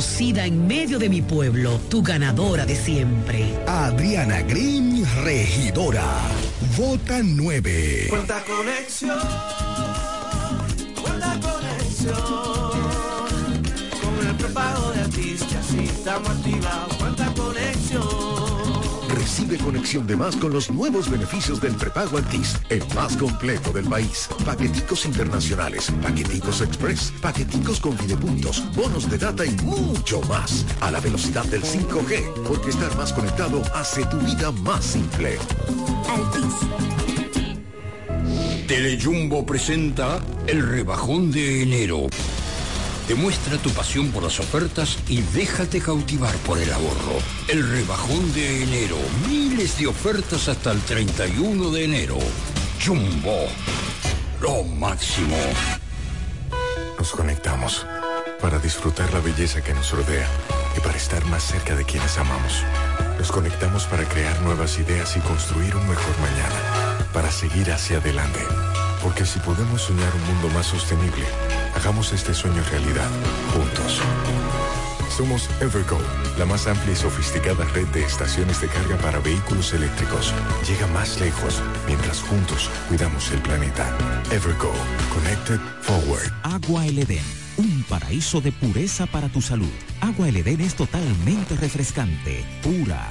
Conocida 0.00 0.46
en 0.46 0.66
medio 0.66 0.98
de 0.98 1.10
mi 1.10 1.20
pueblo. 1.20 1.78
Tu 1.90 2.02
ganadora 2.02 2.64
de 2.64 2.74
siempre. 2.74 3.44
Adriana 3.66 4.40
Green, 4.40 5.04
regidora. 5.22 6.06
Vota 6.78 7.20
9. 7.22 8.06
Cuenta 8.08 8.42
conexión. 8.44 9.18
Cuenta 11.02 11.38
conexión. 11.42 12.16
Con 14.00 14.26
el 14.26 14.36
prepago 14.36 14.90
de 14.92 15.00
artistas 15.00 15.66
y 15.74 15.84
estamos 15.84 16.30
activados. 16.30 16.99
Cuenta 19.50 19.64
conexión. 19.64 20.06
De 20.06 20.16
más 20.16 20.36
con 20.36 20.52
los 20.52 20.70
nuevos 20.70 21.10
beneficios 21.10 21.60
del 21.60 21.74
prepago 21.74 22.18
Altis, 22.18 22.56
el 22.68 22.82
más 22.94 23.16
completo 23.16 23.72
del 23.72 23.84
país. 23.84 24.28
Paqueticos 24.44 25.04
internacionales, 25.06 25.90
paqueticos 26.00 26.60
express, 26.60 27.12
paqueticos 27.20 27.80
con 27.80 27.96
videopuntos, 27.96 28.62
bonos 28.76 29.10
de 29.10 29.18
data 29.18 29.44
y 29.44 29.50
mucho 29.64 30.20
más. 30.22 30.64
A 30.80 30.92
la 30.92 31.00
velocidad 31.00 31.44
del 31.46 31.62
5G, 31.62 32.44
porque 32.46 32.70
estar 32.70 32.96
más 32.96 33.12
conectado 33.12 33.60
hace 33.74 34.04
tu 34.06 34.18
vida 34.18 34.52
más 34.52 34.84
simple. 34.84 35.36
Telejumbo 38.68 39.44
presenta 39.44 40.20
el 40.46 40.64
rebajón 40.64 41.32
de 41.32 41.62
enero. 41.62 42.06
Demuestra 43.10 43.58
tu 43.58 43.70
pasión 43.70 44.12
por 44.12 44.22
las 44.22 44.38
ofertas 44.38 44.96
y 45.08 45.20
déjate 45.20 45.80
cautivar 45.80 46.32
por 46.46 46.58
el 46.58 46.72
ahorro. 46.72 47.18
El 47.48 47.68
rebajón 47.68 48.32
de 48.34 48.62
enero. 48.62 48.96
Miles 49.28 49.76
de 49.78 49.88
ofertas 49.88 50.46
hasta 50.46 50.70
el 50.70 50.80
31 50.80 51.70
de 51.72 51.84
enero. 51.86 52.18
Jumbo. 52.80 53.48
Lo 54.40 54.62
máximo. 54.62 55.36
Nos 57.00 57.10
conectamos 57.10 57.84
para 58.40 58.60
disfrutar 58.60 59.12
la 59.12 59.18
belleza 59.18 59.60
que 59.60 59.74
nos 59.74 59.90
rodea 59.90 60.28
y 60.76 60.80
para 60.80 60.96
estar 60.96 61.24
más 61.24 61.42
cerca 61.42 61.74
de 61.74 61.84
quienes 61.84 62.16
amamos. 62.16 62.62
Nos 63.18 63.32
conectamos 63.32 63.86
para 63.86 64.04
crear 64.04 64.40
nuevas 64.42 64.78
ideas 64.78 65.16
y 65.16 65.20
construir 65.20 65.74
un 65.74 65.88
mejor 65.88 66.16
mañana, 66.20 67.08
para 67.12 67.32
seguir 67.32 67.72
hacia 67.72 67.98
adelante. 67.98 68.46
Porque 69.02 69.26
si 69.26 69.40
podemos 69.40 69.82
soñar 69.82 70.14
un 70.14 70.26
mundo 70.32 70.48
más 70.50 70.66
sostenible, 70.66 71.26
hagamos 71.74 72.12
este 72.12 72.34
sueño 72.34 72.62
realidad, 72.70 73.08
juntos. 73.54 74.00
Somos 75.16 75.50
Evergo, 75.60 75.98
la 76.38 76.46
más 76.46 76.66
amplia 76.66 76.92
y 76.92 76.96
sofisticada 76.96 77.64
red 77.74 77.86
de 77.88 78.04
estaciones 78.04 78.60
de 78.60 78.68
carga 78.68 78.96
para 78.98 79.18
vehículos 79.18 79.72
eléctricos. 79.74 80.32
Llega 80.66 80.86
más 80.88 81.20
lejos 81.20 81.60
mientras 81.86 82.20
juntos 82.22 82.70
cuidamos 82.88 83.30
el 83.32 83.40
planeta. 83.40 83.86
Evergo, 84.30 84.72
Connected 85.12 85.60
Forward. 85.82 86.32
Agua 86.42 86.86
El 86.86 87.00
Edén, 87.00 87.24
un 87.58 87.84
paraíso 87.88 88.40
de 88.40 88.52
pureza 88.52 89.06
para 89.06 89.28
tu 89.28 89.42
salud. 89.42 89.72
Agua 90.00 90.28
El 90.28 90.36
Edén 90.36 90.60
es 90.60 90.74
totalmente 90.74 91.56
refrescante, 91.56 92.44
pura. 92.62 93.10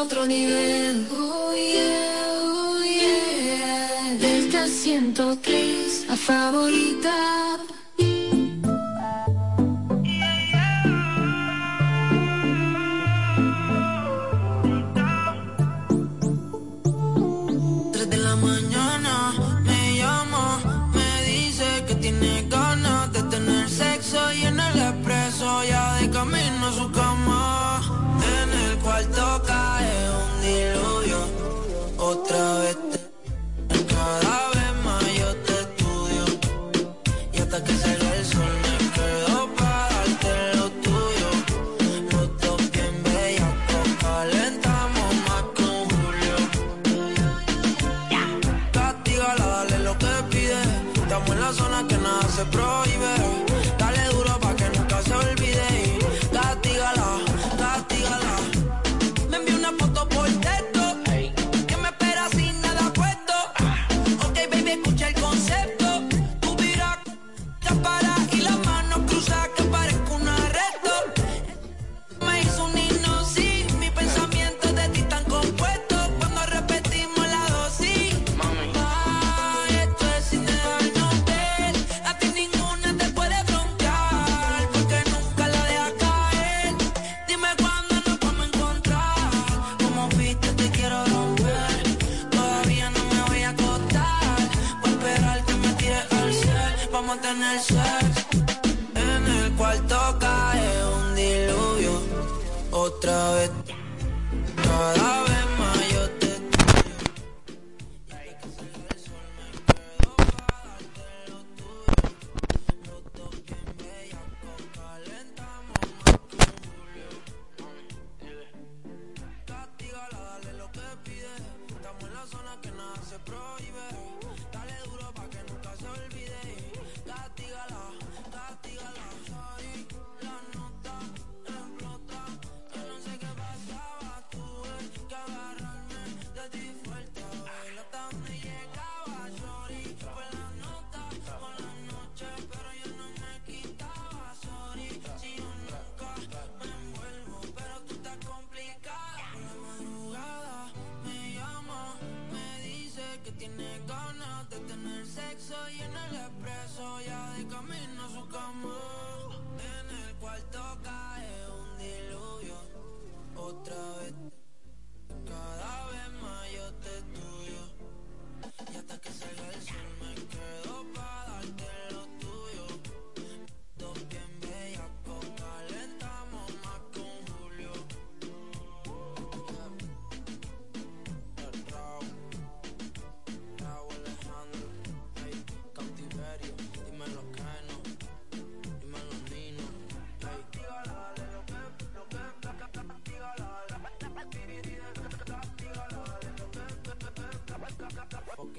Otro 0.00 0.26
nivel. 0.26 1.06
Oh 1.10 1.54
yeah, 1.54 2.26
oh 2.42 2.82
yeah. 2.84 4.16
Desde 4.18 4.58
103 4.58 6.06
a 6.08 6.16
favorita. 6.16 7.75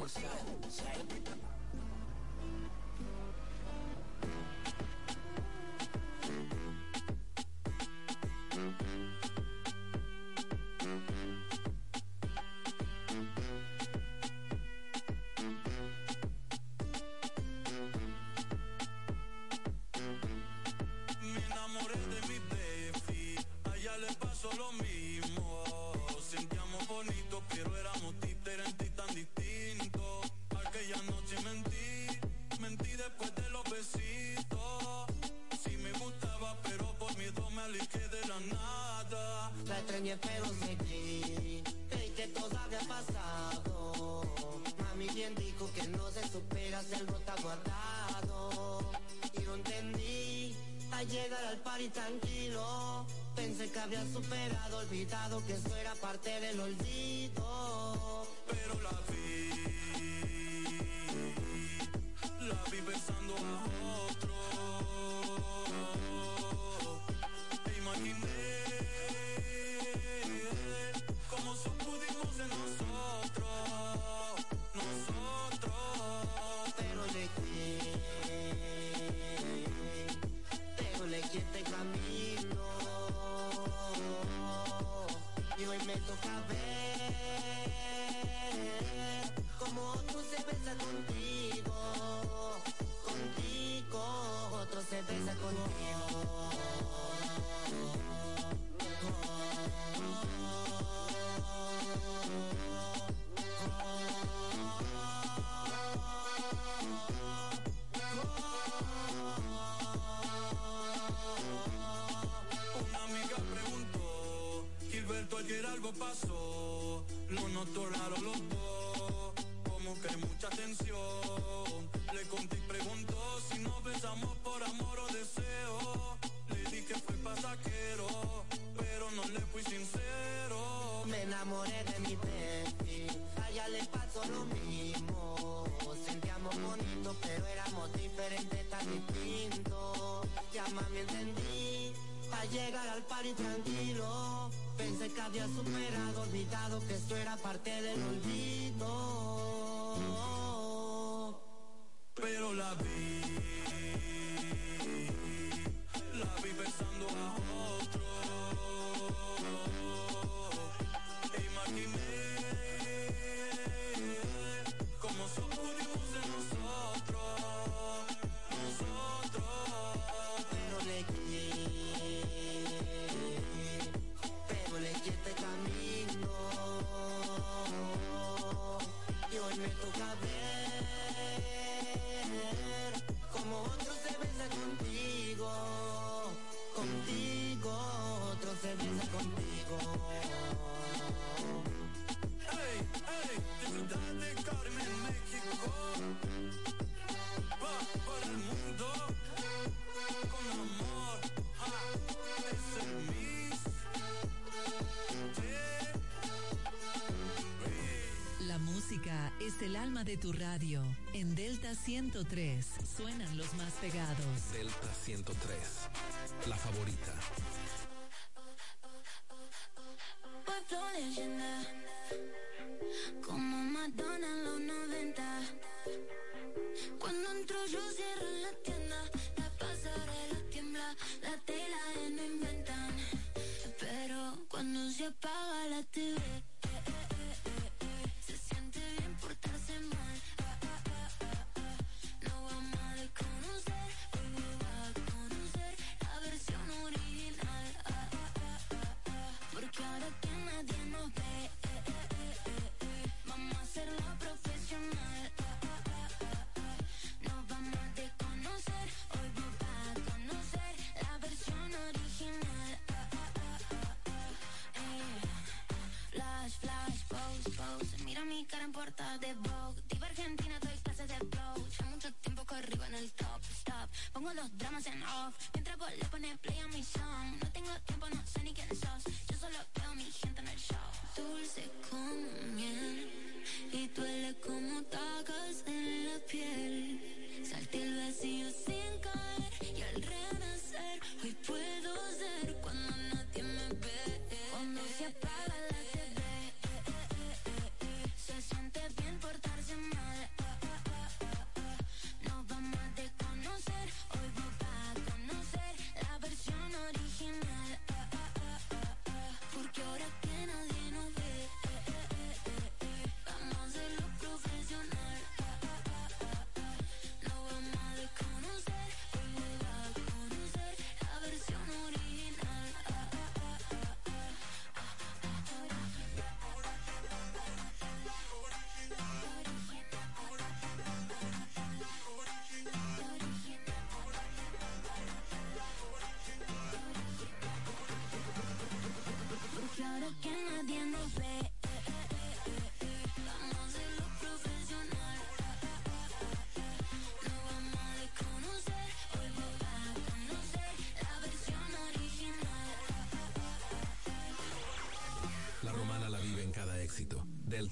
forzado. 0.08 1.17
la 38.40 38.56
nada. 38.56 39.52
Extrañé 39.80 40.18
pero 40.18 40.46
me 40.54 40.76
di, 40.86 41.64
triste 41.90 42.34
cosa 42.34 42.64
había 42.64 42.80
pasado. 42.80 44.22
Mami 44.80 45.08
bien 45.10 45.36
dijo 45.36 45.70
que 45.74 45.88
no 45.88 46.10
se 46.12 46.28
supera, 46.30 46.82
el 46.92 47.08
rota 47.08 47.36
guardado. 47.42 48.80
Y 49.34 49.42
lo 49.42 49.56
entendí, 49.56 50.56
al 50.92 51.08
llegar 51.08 51.46
al 51.46 51.58
party 51.58 51.90
tranquilo, 51.90 53.06
pensé 53.36 53.72
que 53.72 53.80
había 53.80 54.04
superado, 54.12 54.78
olvidado 54.78 55.46
que 55.46 55.54
eso 55.54 55.76
era 55.76 55.94
parte 55.96 56.40
del 56.40 56.60
olvido. 56.60 58.28
Pero 58.48 58.82
la 58.82 58.92
lo 134.30 134.46
mismo. 134.46 135.64
Sentíamos 136.06 136.56
bonito 136.62 137.16
pero 137.22 137.46
éramos 137.48 137.94
diferentes, 137.94 138.70
tan 138.70 138.86
distintos 138.92 140.28
Ya 140.54 140.66
mami 140.70 141.00
entendí 141.00 141.94
a 142.32 142.46
llegar 142.46 142.88
al 142.90 143.04
party 143.04 143.34
tranquilo. 143.34 144.50
Pensé 144.78 145.10
que 145.10 145.22
había 145.22 145.48
superado, 145.48 146.22
olvidado 146.22 146.80
que 146.88 146.96
esto 146.96 147.16
era 147.18 147.36
parte 147.38 147.82
del 147.82 148.02
olvido. 148.04 148.88
Pero 152.16 152.54
la 152.54 152.74
vida 152.76 153.17
de 210.04 210.18
tu 210.18 210.32
radio. 210.32 210.84
En 211.14 211.34
Delta 211.34 211.74
103 211.74 212.66
suenan 212.96 213.38
los 213.38 213.54
más 213.56 213.74
pegados. 213.82 214.52
Delta 214.54 214.94
103, 215.04 215.58
la 216.48 216.56
favorita. 216.56 217.14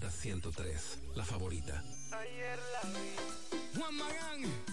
103. 0.09 0.99
La 1.15 1.23
favorita. 1.23 1.83
Ayer 2.11 2.59
la 2.73 2.89
vi. 2.89 3.77
Juan 3.77 3.95
Magán. 3.95 4.64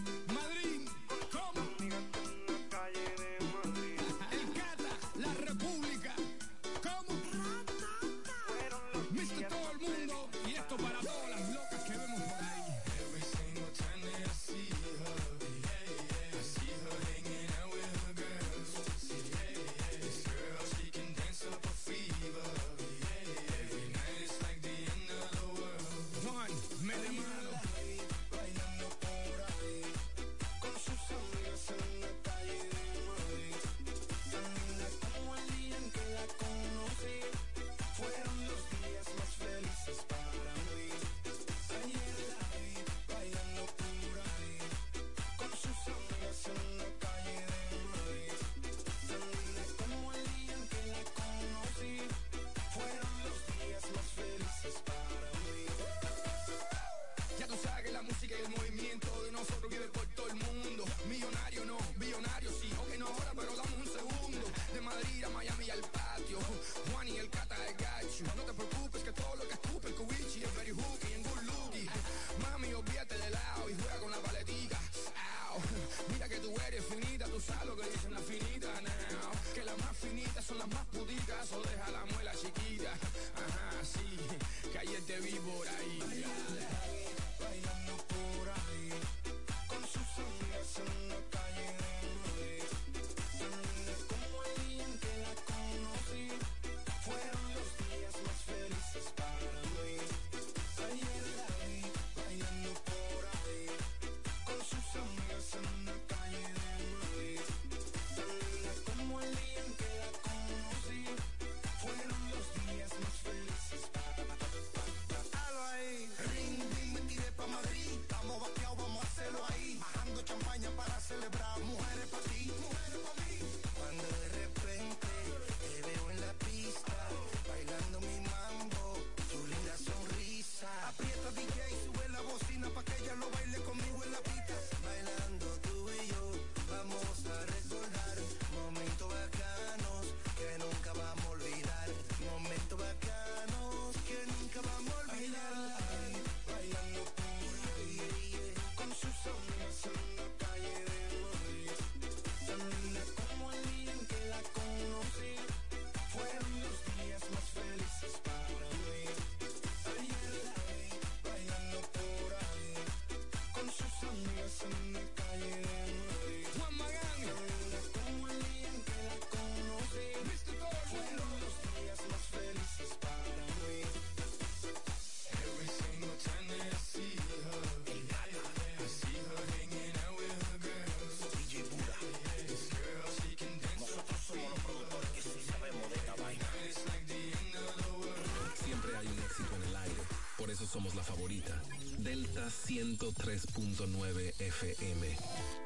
la 190.94 191.02
favorita. 191.02 191.62
Delta 191.98 192.48
103.9 192.48 194.34
FM. 194.38 195.61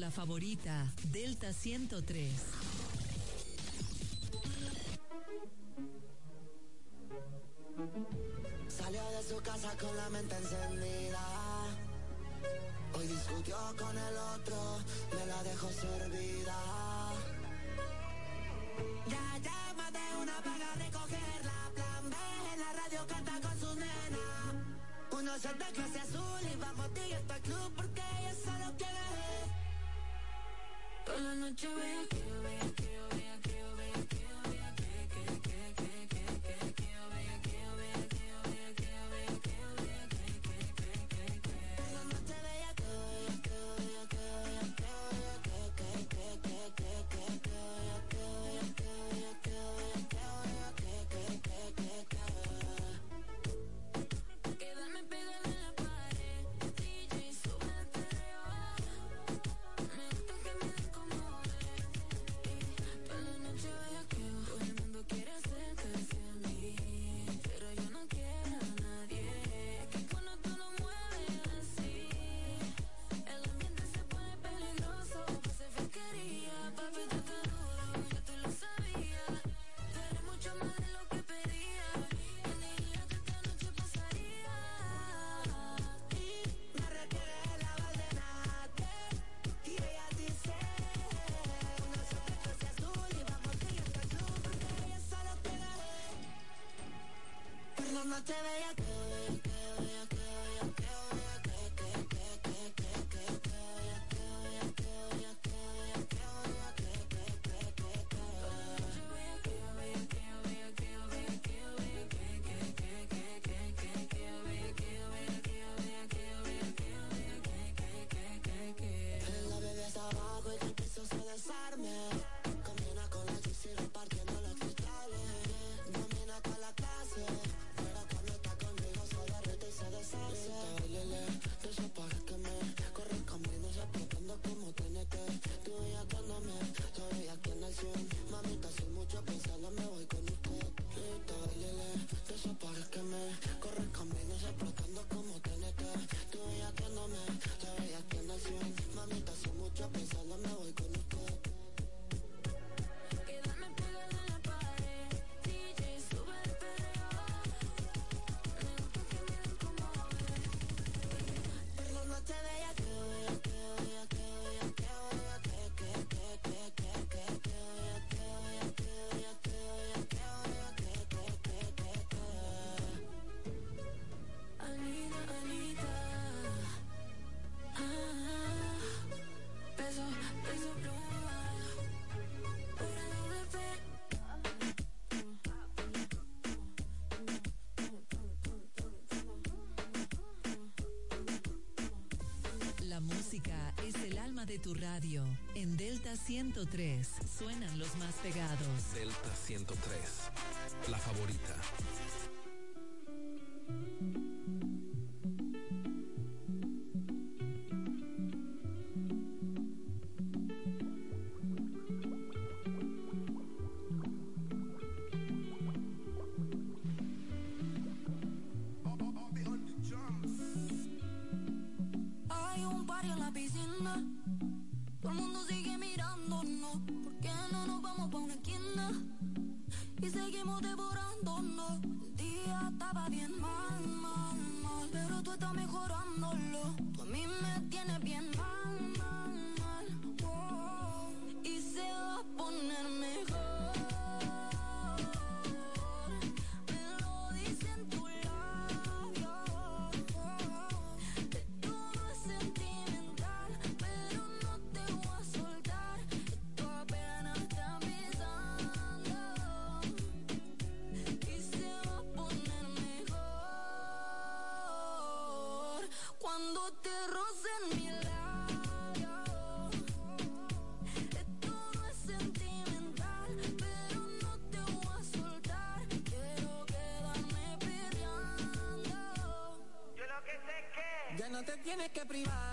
la 0.00 0.10
favorita, 0.10 0.90
Delta 1.10 1.52
103. 1.52 2.59
te 98.22 98.32
veía 98.32 98.74
que 98.74 98.89
tu 194.62 194.74
radio. 194.74 195.24
En 195.54 195.76
Delta 195.76 196.16
103 196.16 197.08
suenan 197.38 197.78
los 197.78 197.96
más 197.96 198.14
pegados. 198.16 198.94
Delta 198.94 199.34
103, 199.46 200.90
la 200.90 200.98
favorita. 200.98 201.56
que 282.00 282.06
privar. 282.06 282.49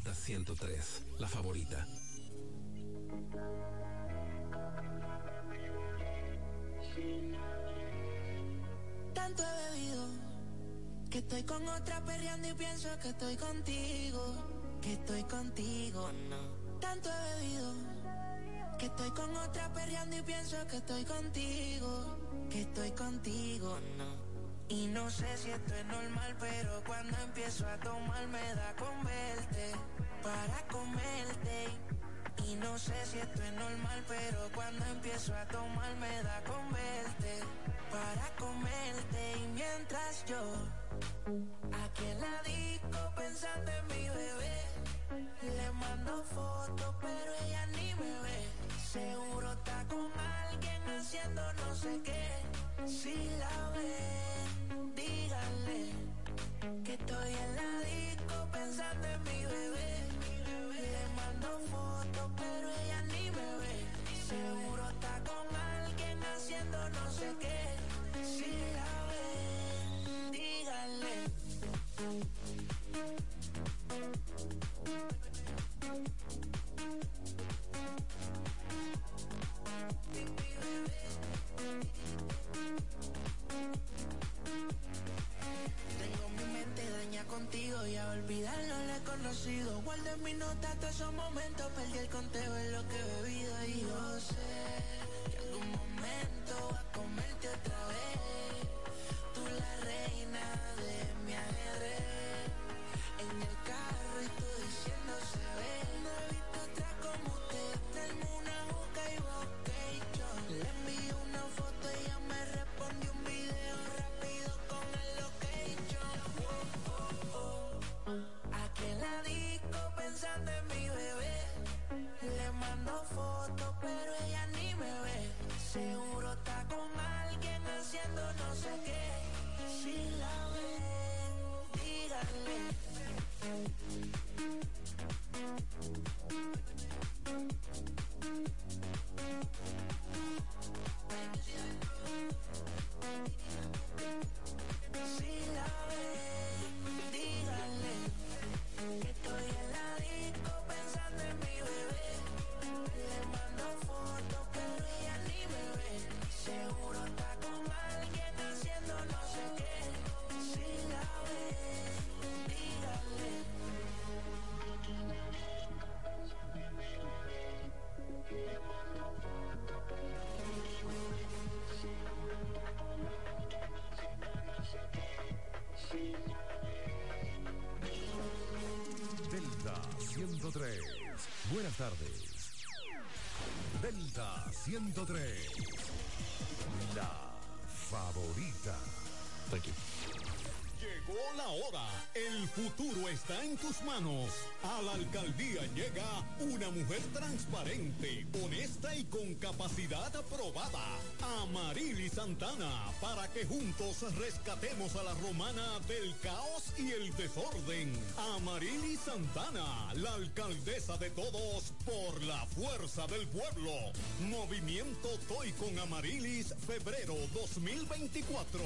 103, 0.00 1.02
la 1.18 1.28
favorita. 1.28 1.86
Tanto 9.12 9.42
he 9.42 9.70
bebido 9.70 10.06
que 11.10 11.18
estoy 11.18 11.42
con 11.42 11.68
otra 11.68 12.04
perreando 12.04 12.48
y 12.48 12.54
pienso 12.54 12.88
que 13.02 13.08
estoy 13.08 13.36
contigo, 13.36 14.34
que 14.80 14.92
estoy 14.92 15.24
contigo, 15.24 16.10
no. 16.28 16.78
Tanto 16.80 17.10
he 17.10 17.40
bebido 17.40 17.72
que 18.78 18.86
estoy 18.86 19.10
con 19.10 19.36
otra 19.36 19.72
perreando 19.72 20.16
y 20.16 20.22
pienso 20.22 20.56
que 20.68 20.76
estoy 20.76 21.04
contigo, 21.04 22.18
que 22.50 22.60
estoy 22.62 22.92
contigo, 22.92 23.78
no 23.96 23.97
y 24.70 24.86
no 24.88 25.08
sé 25.10 25.26
si 25.38 25.50
esto 25.50 25.74
es 25.74 25.86
normal, 25.86 26.36
pero 26.38 26.82
cuando 26.86 27.16
empiezo 27.24 27.66
a 27.66 27.78
tomar 27.78 28.28
me 28.28 28.54
da 28.54 28.74
con 28.76 29.02
verte, 29.02 29.72
para 30.22 30.66
comerte. 30.68 31.68
Y 32.44 32.54
no 32.56 32.78
sé 32.78 32.94
si 33.06 33.18
esto 33.18 33.42
es 33.42 33.52
normal, 33.54 34.04
pero 34.06 34.38
cuando 34.54 34.84
empiezo 34.86 35.34
a 35.34 35.46
tomar 35.46 35.96
me 35.96 36.22
da 36.22 36.42
con 36.44 36.70
verte, 36.70 37.40
para 37.90 38.36
comerte. 38.36 39.38
Y 39.38 39.48
mientras 39.54 40.24
yo, 40.26 40.42
aquí 41.84 42.04
en 42.04 42.20
la 42.20 42.42
disco 42.42 42.98
pensando 43.16 43.70
en 43.70 43.86
mi 43.86 44.08
bebé, 44.10 44.62
le 45.56 45.72
mando 45.72 46.22
fotos, 46.24 46.94
pero 47.00 47.32
ella 47.46 47.66
ni 47.68 47.94
me 47.94 48.20
ve. 48.20 48.48
Seguro 48.84 49.50
está 49.50 49.82
con 49.88 50.12
alguien 50.46 50.82
haciendo 50.90 51.52
no 51.54 51.74
sé 51.74 52.00
qué, 52.02 52.86
si 52.86 53.30
la 53.38 53.70
ve 53.70 54.28
Díganle 54.94 55.80
que 56.84 56.92
estoy 56.92 57.32
en 57.44 57.56
la 57.56 57.70
disco 57.80 58.48
pensando 58.52 59.08
en 59.08 59.22
mi 59.22 59.44
bebé. 59.44 59.90
Le 60.72 61.08
mando 61.16 61.48
fotos, 61.70 62.30
pero 62.36 62.68
ella 62.68 63.02
ni 63.12 63.30
me 63.30 63.48
ve. 63.60 63.76
Seguro 64.28 64.88
está 64.90 65.14
con 65.24 65.56
alguien 65.56 66.18
haciendo 66.34 66.78
no 66.90 67.10
sé 67.10 67.28
qué. 67.40 67.60
Si 68.22 68.50
la 68.74 68.92
ve, 69.10 69.26
díganle. 70.32 71.16
sido. 89.48 89.80
Guardé 89.82 90.16
mi 90.18 90.34
nota 90.34 90.68
todos 90.80 90.94
esos 90.94 91.12
momentos, 91.14 91.66
perdí 91.74 91.98
el 91.98 92.08
conteo 92.08 92.56
en 92.58 92.72
lo 92.72 92.82
que 92.88 92.96
veo. 92.96 93.17
103. 180.58 180.82
Buenas 181.52 181.76
tardes. 181.76 182.38
Delta 183.80 184.50
103. 184.64 185.52
La 186.96 187.38
favorita. 187.88 188.76
Llegó 190.80 191.18
la 191.36 191.48
hora. 191.48 191.86
El 192.14 192.48
futuro 192.48 193.08
está 193.08 193.44
en 193.44 193.56
tus 193.56 193.80
manos. 193.82 194.30
A 194.64 194.82
la 194.82 194.92
alcaldía 194.94 195.62
llega 195.74 196.24
una 196.40 196.70
mujer 196.70 197.02
transparente, 197.12 198.26
honesta 198.42 198.94
y 198.96 199.04
con 199.04 199.36
capacidad 199.36 200.14
aprobada. 200.16 200.84
Amarili 201.40 202.08
Santana, 202.08 202.90
para 203.00 203.28
que 203.28 203.46
juntos 203.46 204.12
rescatemos 204.16 204.96
a 204.96 205.04
la 205.04 205.14
romana 205.14 205.78
del 205.86 206.18
caos 206.20 206.57
y 206.78 206.92
el 206.92 207.14
desorden. 207.16 207.92
Amarili 208.36 208.96
Santana, 208.96 209.92
la 209.94 210.14
alcaldesa 210.14 210.96
de 210.96 211.10
todos 211.10 211.72
por 211.84 212.22
la 212.22 212.46
fuerza 212.46 213.06
del 213.06 213.26
pueblo. 213.28 213.72
Movimiento 214.28 215.08
Toy 215.28 215.50
con 215.52 215.76
Amarilis, 215.78 216.54
febrero 216.66 217.14
2024. 217.34 218.60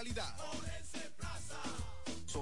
Calidad. 0.00 0.59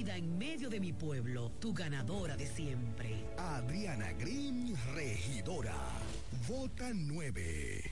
en 0.00 0.38
medio 0.38 0.70
de 0.70 0.80
mi 0.80 0.92
pueblo. 0.92 1.50
Tu 1.60 1.74
ganadora 1.74 2.34
de 2.34 2.46
siempre. 2.46 3.26
Adriana 3.36 4.12
Green, 4.12 4.74
regidora. 4.94 5.76
Vota 6.48 6.92
9. 6.94 7.91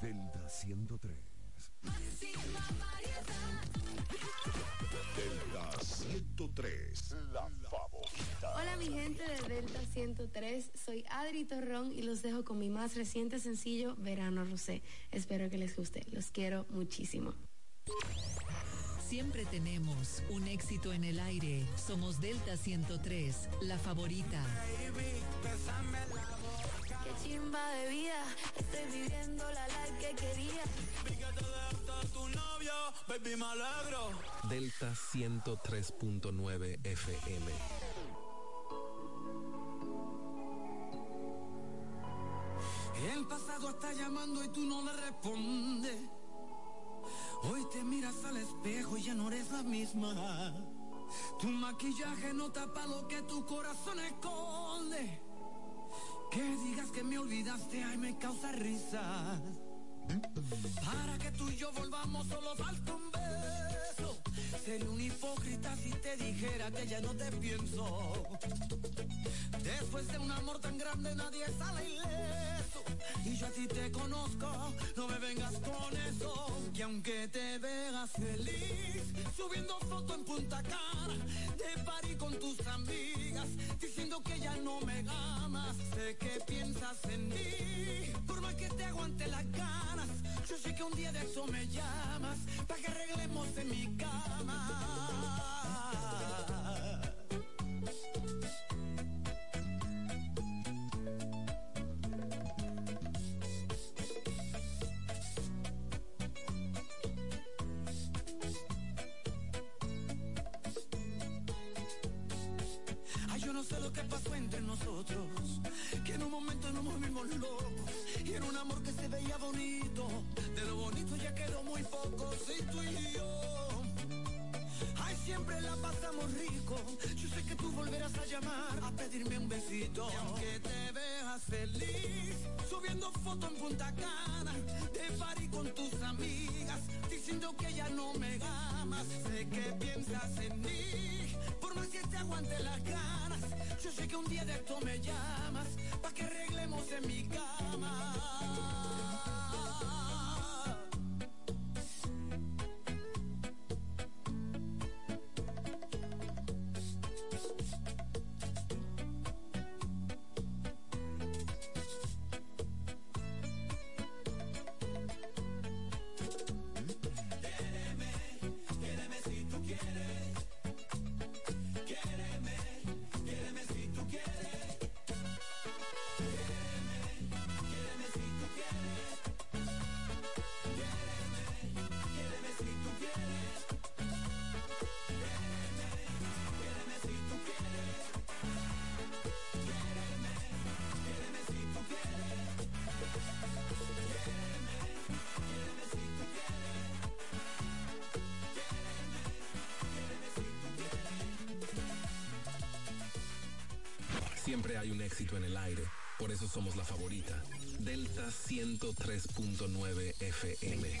Delta 0.00 0.48
103. 0.48 1.14
Delta 5.14 5.70
103. 5.78 7.16
La 7.32 7.50
favorita. 7.68 8.54
Hola 8.56 8.76
mi 8.78 8.86
gente 8.86 9.22
de 9.22 9.54
Delta 9.54 9.80
103, 9.92 10.70
soy 10.74 11.04
Adri 11.10 11.44
Torrón 11.44 11.92
y 11.92 12.00
los 12.00 12.22
dejo 12.22 12.44
con 12.44 12.58
mi 12.58 12.70
más 12.70 12.96
reciente 12.96 13.38
sencillo 13.40 13.94
Verano 13.96 14.46
Rosé. 14.46 14.82
Espero 15.10 15.50
que 15.50 15.58
les 15.58 15.76
guste, 15.76 16.06
los 16.10 16.30
quiero 16.30 16.64
muchísimo. 16.70 17.34
Siempre 19.06 19.44
tenemos 19.44 20.22
un 20.30 20.46
éxito 20.46 20.92
en 20.94 21.04
el 21.04 21.18
aire. 21.18 21.66
Somos 21.76 22.20
Delta 22.20 22.56
103, 22.56 23.50
la 23.62 23.76
favorita. 23.76 24.40
Chimba 27.30 27.64
de 27.74 27.88
vida, 27.90 28.24
estoy 28.56 29.00
viviendo 29.00 29.44
la 29.52 29.68
life 29.68 29.98
que 30.00 30.14
quería. 30.16 30.64
tu 32.12 32.28
novio, 32.28 32.72
baby, 33.06 33.36
me 33.36 33.44
alegro. 33.44 34.10
Delta 34.48 34.92
103.9 34.92 36.80
FM. 36.84 37.52
El 43.12 43.26
pasado 43.28 43.70
está 43.70 43.92
llamando 43.92 44.42
y 44.42 44.48
tú 44.48 44.62
no 44.62 44.82
le 44.82 44.92
respondes. 44.92 46.00
Hoy 47.44 47.64
te 47.70 47.84
miras 47.84 48.24
al 48.24 48.38
espejo 48.38 48.96
y 48.96 49.04
ya 49.04 49.14
no 49.14 49.28
eres 49.28 49.50
la 49.52 49.62
misma. 49.62 50.52
Tu 51.38 51.46
maquillaje 51.46 52.34
no 52.34 52.50
tapa 52.50 52.86
lo 52.86 53.06
que 53.06 53.22
tu 53.22 53.46
corazón 53.46 54.00
esconde. 54.00 55.29
Que 56.30 56.56
digas 56.64 56.92
que 56.92 57.02
me 57.02 57.18
olvidaste, 57.18 57.82
ay, 57.82 57.98
me 57.98 58.16
causa 58.16 58.52
risa. 58.52 59.42
Para 60.84 61.18
que 61.18 61.30
tú 61.32 61.48
y 61.48 61.56
yo 61.56 61.72
volvamos, 61.72 62.26
solo 62.26 62.54
falta 62.56 62.94
un 62.94 63.10
beso. 63.10 64.22
Sería 64.64 64.90
un 64.90 65.00
hipócrita 65.00 65.76
si 65.76 65.90
te 65.90 66.16
dijera 66.16 66.70
que 66.70 66.86
ya 66.86 67.00
no 67.00 67.14
te 67.14 67.30
pienso. 67.32 68.12
Después 69.62 70.08
de 70.08 70.18
un 70.18 70.30
amor 70.30 70.58
tan 70.58 70.78
grande, 70.78 71.14
nadie 71.14 71.46
sale 71.58 71.88
ileso. 71.88 72.82
Y 73.24 73.36
yo 73.36 73.46
a 73.46 73.50
ti 73.50 73.66
te 73.66 73.90
conozco, 73.92 74.74
no 74.96 75.08
me 75.08 75.18
vengas 75.18 75.54
con 75.60 75.96
eso. 76.08 76.58
Que 76.74 76.82
aunque 76.82 77.28
te 77.28 77.58
veas 77.58 78.10
feliz, 78.10 79.02
subiendo 79.36 79.78
foto 79.80 80.14
en 80.14 80.24
Punta 80.24 80.62
Cana, 80.62 81.24
de 81.56 81.82
party 81.84 82.14
con 82.14 82.38
tus 82.38 82.66
amigas, 82.66 83.48
diciendo 83.78 84.22
que 84.22 84.38
ya 84.40 84.56
no 84.56 84.80
me 84.80 85.04
amas. 85.08 85.76
Sé 85.94 86.16
que 86.16 86.40
piensas 86.46 87.04
en 87.10 87.28
mí, 87.28 88.12
por 88.26 88.40
más 88.40 88.54
que 88.54 88.68
te 88.68 88.84
aguante 88.84 89.26
las 89.26 89.44
Yo 90.48 90.56
sé 90.58 90.74
que 90.74 90.82
un 90.82 90.92
día 90.94 91.12
de 91.12 91.20
eso 91.20 91.46
me 91.46 91.66
llamas, 91.68 92.38
para 92.66 92.80
que 92.80 92.86
arreglemos 92.88 93.48
en 93.56 93.70
mi 93.70 93.96
cama. 93.96 94.66
Ay, 113.28 113.40
yo 113.40 113.52
no 113.52 113.62
sé 113.62 113.80
lo 113.80 113.92
que 113.92 114.02
pasó 114.02 114.34
entre 114.34 114.60
nosotros, 114.62 115.60
que 116.04 116.14
en 116.14 116.22
un 116.24 116.30
momento 116.30 116.72
nos 116.72 116.82
movimos 116.84 117.26
locos 117.36 117.72
y 118.24 118.32
era 118.32 118.44
un 118.44 118.56
amor 118.56 118.82
que 118.82 118.92
se 118.92 119.08
veía 119.08 119.36
bonito, 119.38 119.79
de 119.90 120.64
lo 120.66 120.76
bonito 120.76 121.16
ya 121.16 121.34
quedó 121.34 121.64
muy 121.64 121.82
poco, 121.82 122.32
sí 122.46 122.62
tú 122.70 122.80
y 122.80 123.12
yo. 123.12 123.82
Ay, 124.96 125.16
siempre 125.24 125.60
la 125.60 125.74
pasamos 125.76 126.32
rico, 126.34 126.76
yo 127.16 127.28
sé 127.28 127.42
que 127.42 127.56
tú 127.56 127.72
volverás 127.72 128.14
a 128.14 128.24
llamar 128.24 128.78
a 128.84 128.90
pedirme 128.92 129.38
un 129.38 129.48
besito. 129.48 130.08
Y 130.12 130.14
aunque 130.14 130.60
te 130.60 130.92
veas 130.92 131.42
feliz, 131.42 132.36
subiendo 132.68 133.10
fotos 133.24 133.50
en 133.50 133.56
Punta 133.56 133.92
Cana, 133.96 134.52
de 134.92 135.16
party 135.18 135.48
con 135.48 135.66
tus 135.74 135.92
amigas, 136.02 136.80
diciendo 137.10 137.54
que 137.56 137.74
ya 137.74 137.88
no 137.88 138.14
me 138.14 138.38
amas, 138.80 139.06
sé 139.26 139.48
que 139.48 139.72
piensas 139.72 140.38
en 140.38 140.60
mí, 140.60 141.36
por 141.60 141.74
más 141.74 141.88
que 141.88 142.00
te 142.00 142.16
aguante 142.16 142.62
las 142.62 142.84
ganas, 142.84 143.40
yo 143.82 143.90
sé 143.90 144.06
que 144.06 144.16
un 144.16 144.26
día 144.26 144.44
de 144.44 144.52
esto 144.52 144.78
me 144.82 145.00
llamas, 145.00 145.66
pa' 146.00 146.12
que 146.12 146.22
arreglemos 146.22 146.90
en 146.92 147.06
mi 147.08 147.24
cama. 147.24 148.39
En 205.20 205.44
el 205.44 205.56
aire. 205.56 205.82
Por 206.18 206.30
eso 206.32 206.48
somos 206.48 206.76
la 206.76 206.84
favorita. 206.84 207.42
Delta 207.78 208.28
103.9 208.28 210.14
FM. 210.20 211.00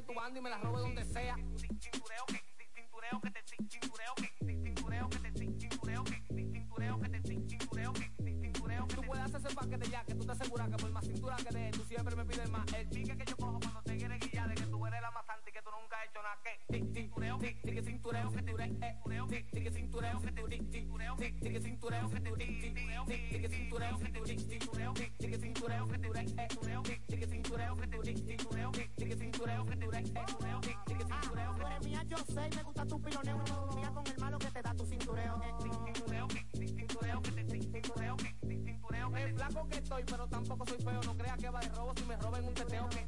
tu 0.00 0.14
banda 0.14 0.38
y 0.38 0.42
me 0.42 0.50
la 0.50 0.58
robe 0.58 0.80
donde 0.80 1.04
sea. 1.04 1.36
Cintureo, 1.36 2.24
que 2.26 2.40
cintureo, 2.74 3.20
que 3.20 3.30
te 3.30 3.42
que 3.42 5.18
te 5.18 5.38
cintureo, 5.38 6.04
que 6.04 6.22
cintureo, 6.34 7.00
que 7.00 7.08
te 7.08 7.22
que 7.22 8.40
cintureo, 8.40 8.86
que 8.86 8.94
tú 8.94 9.02
puedes 9.02 9.24
hacer 9.24 9.40
ese 9.44 9.54
paquete 9.54 9.90
ya, 9.90 10.04
que 10.04 10.14
tú 10.14 10.24
te 10.24 10.32
aseguras 10.32 10.68
que 10.68 10.76
por 10.76 10.90
más 10.90 11.04
cintura 11.04 11.36
que 11.36 11.50
de 11.56 11.70
tú 11.70 11.84
siempre 11.84 12.16
me 12.16 12.24
pides 12.24 12.41
que 21.22 21.34
que 21.34 21.52
que 21.52 21.60
que 21.60 21.60
que 21.60 21.82
mía, 31.84 32.02
yo 32.08 32.16
sé, 32.18 32.48
me 32.56 32.62
gusta 32.62 32.86
tu 32.86 33.00
piloneo. 33.00 33.38
Mía 33.76 33.90
con 33.94 34.06
el 34.06 34.18
malo 34.18 34.38
que 34.38 34.50
te 34.50 34.62
da 34.62 34.74
tu 34.74 34.84
cintureo. 34.84 35.40
cintureo, 35.62 36.28
que 36.28 36.46
cintureo, 36.56 37.22
que 37.22 37.32
te 37.32 37.60
cintureo, 37.60 38.16
que 38.16 38.34
cintureo, 38.40 39.16
es 39.16 39.34
flaco 39.34 39.68
que 39.68 39.78
estoy, 39.78 40.04
pero 40.04 40.26
tampoco 40.28 40.66
soy 40.66 40.78
feo. 40.78 41.00
No 41.04 41.16
crea 41.16 41.36
que 41.36 41.50
va 41.50 41.60
de 41.60 41.68
robo 41.68 41.92
si 41.96 42.04
me 42.04 42.16
roban 42.16 42.44
un 42.44 42.54
teteo. 42.54 42.88
Que 42.88 43.01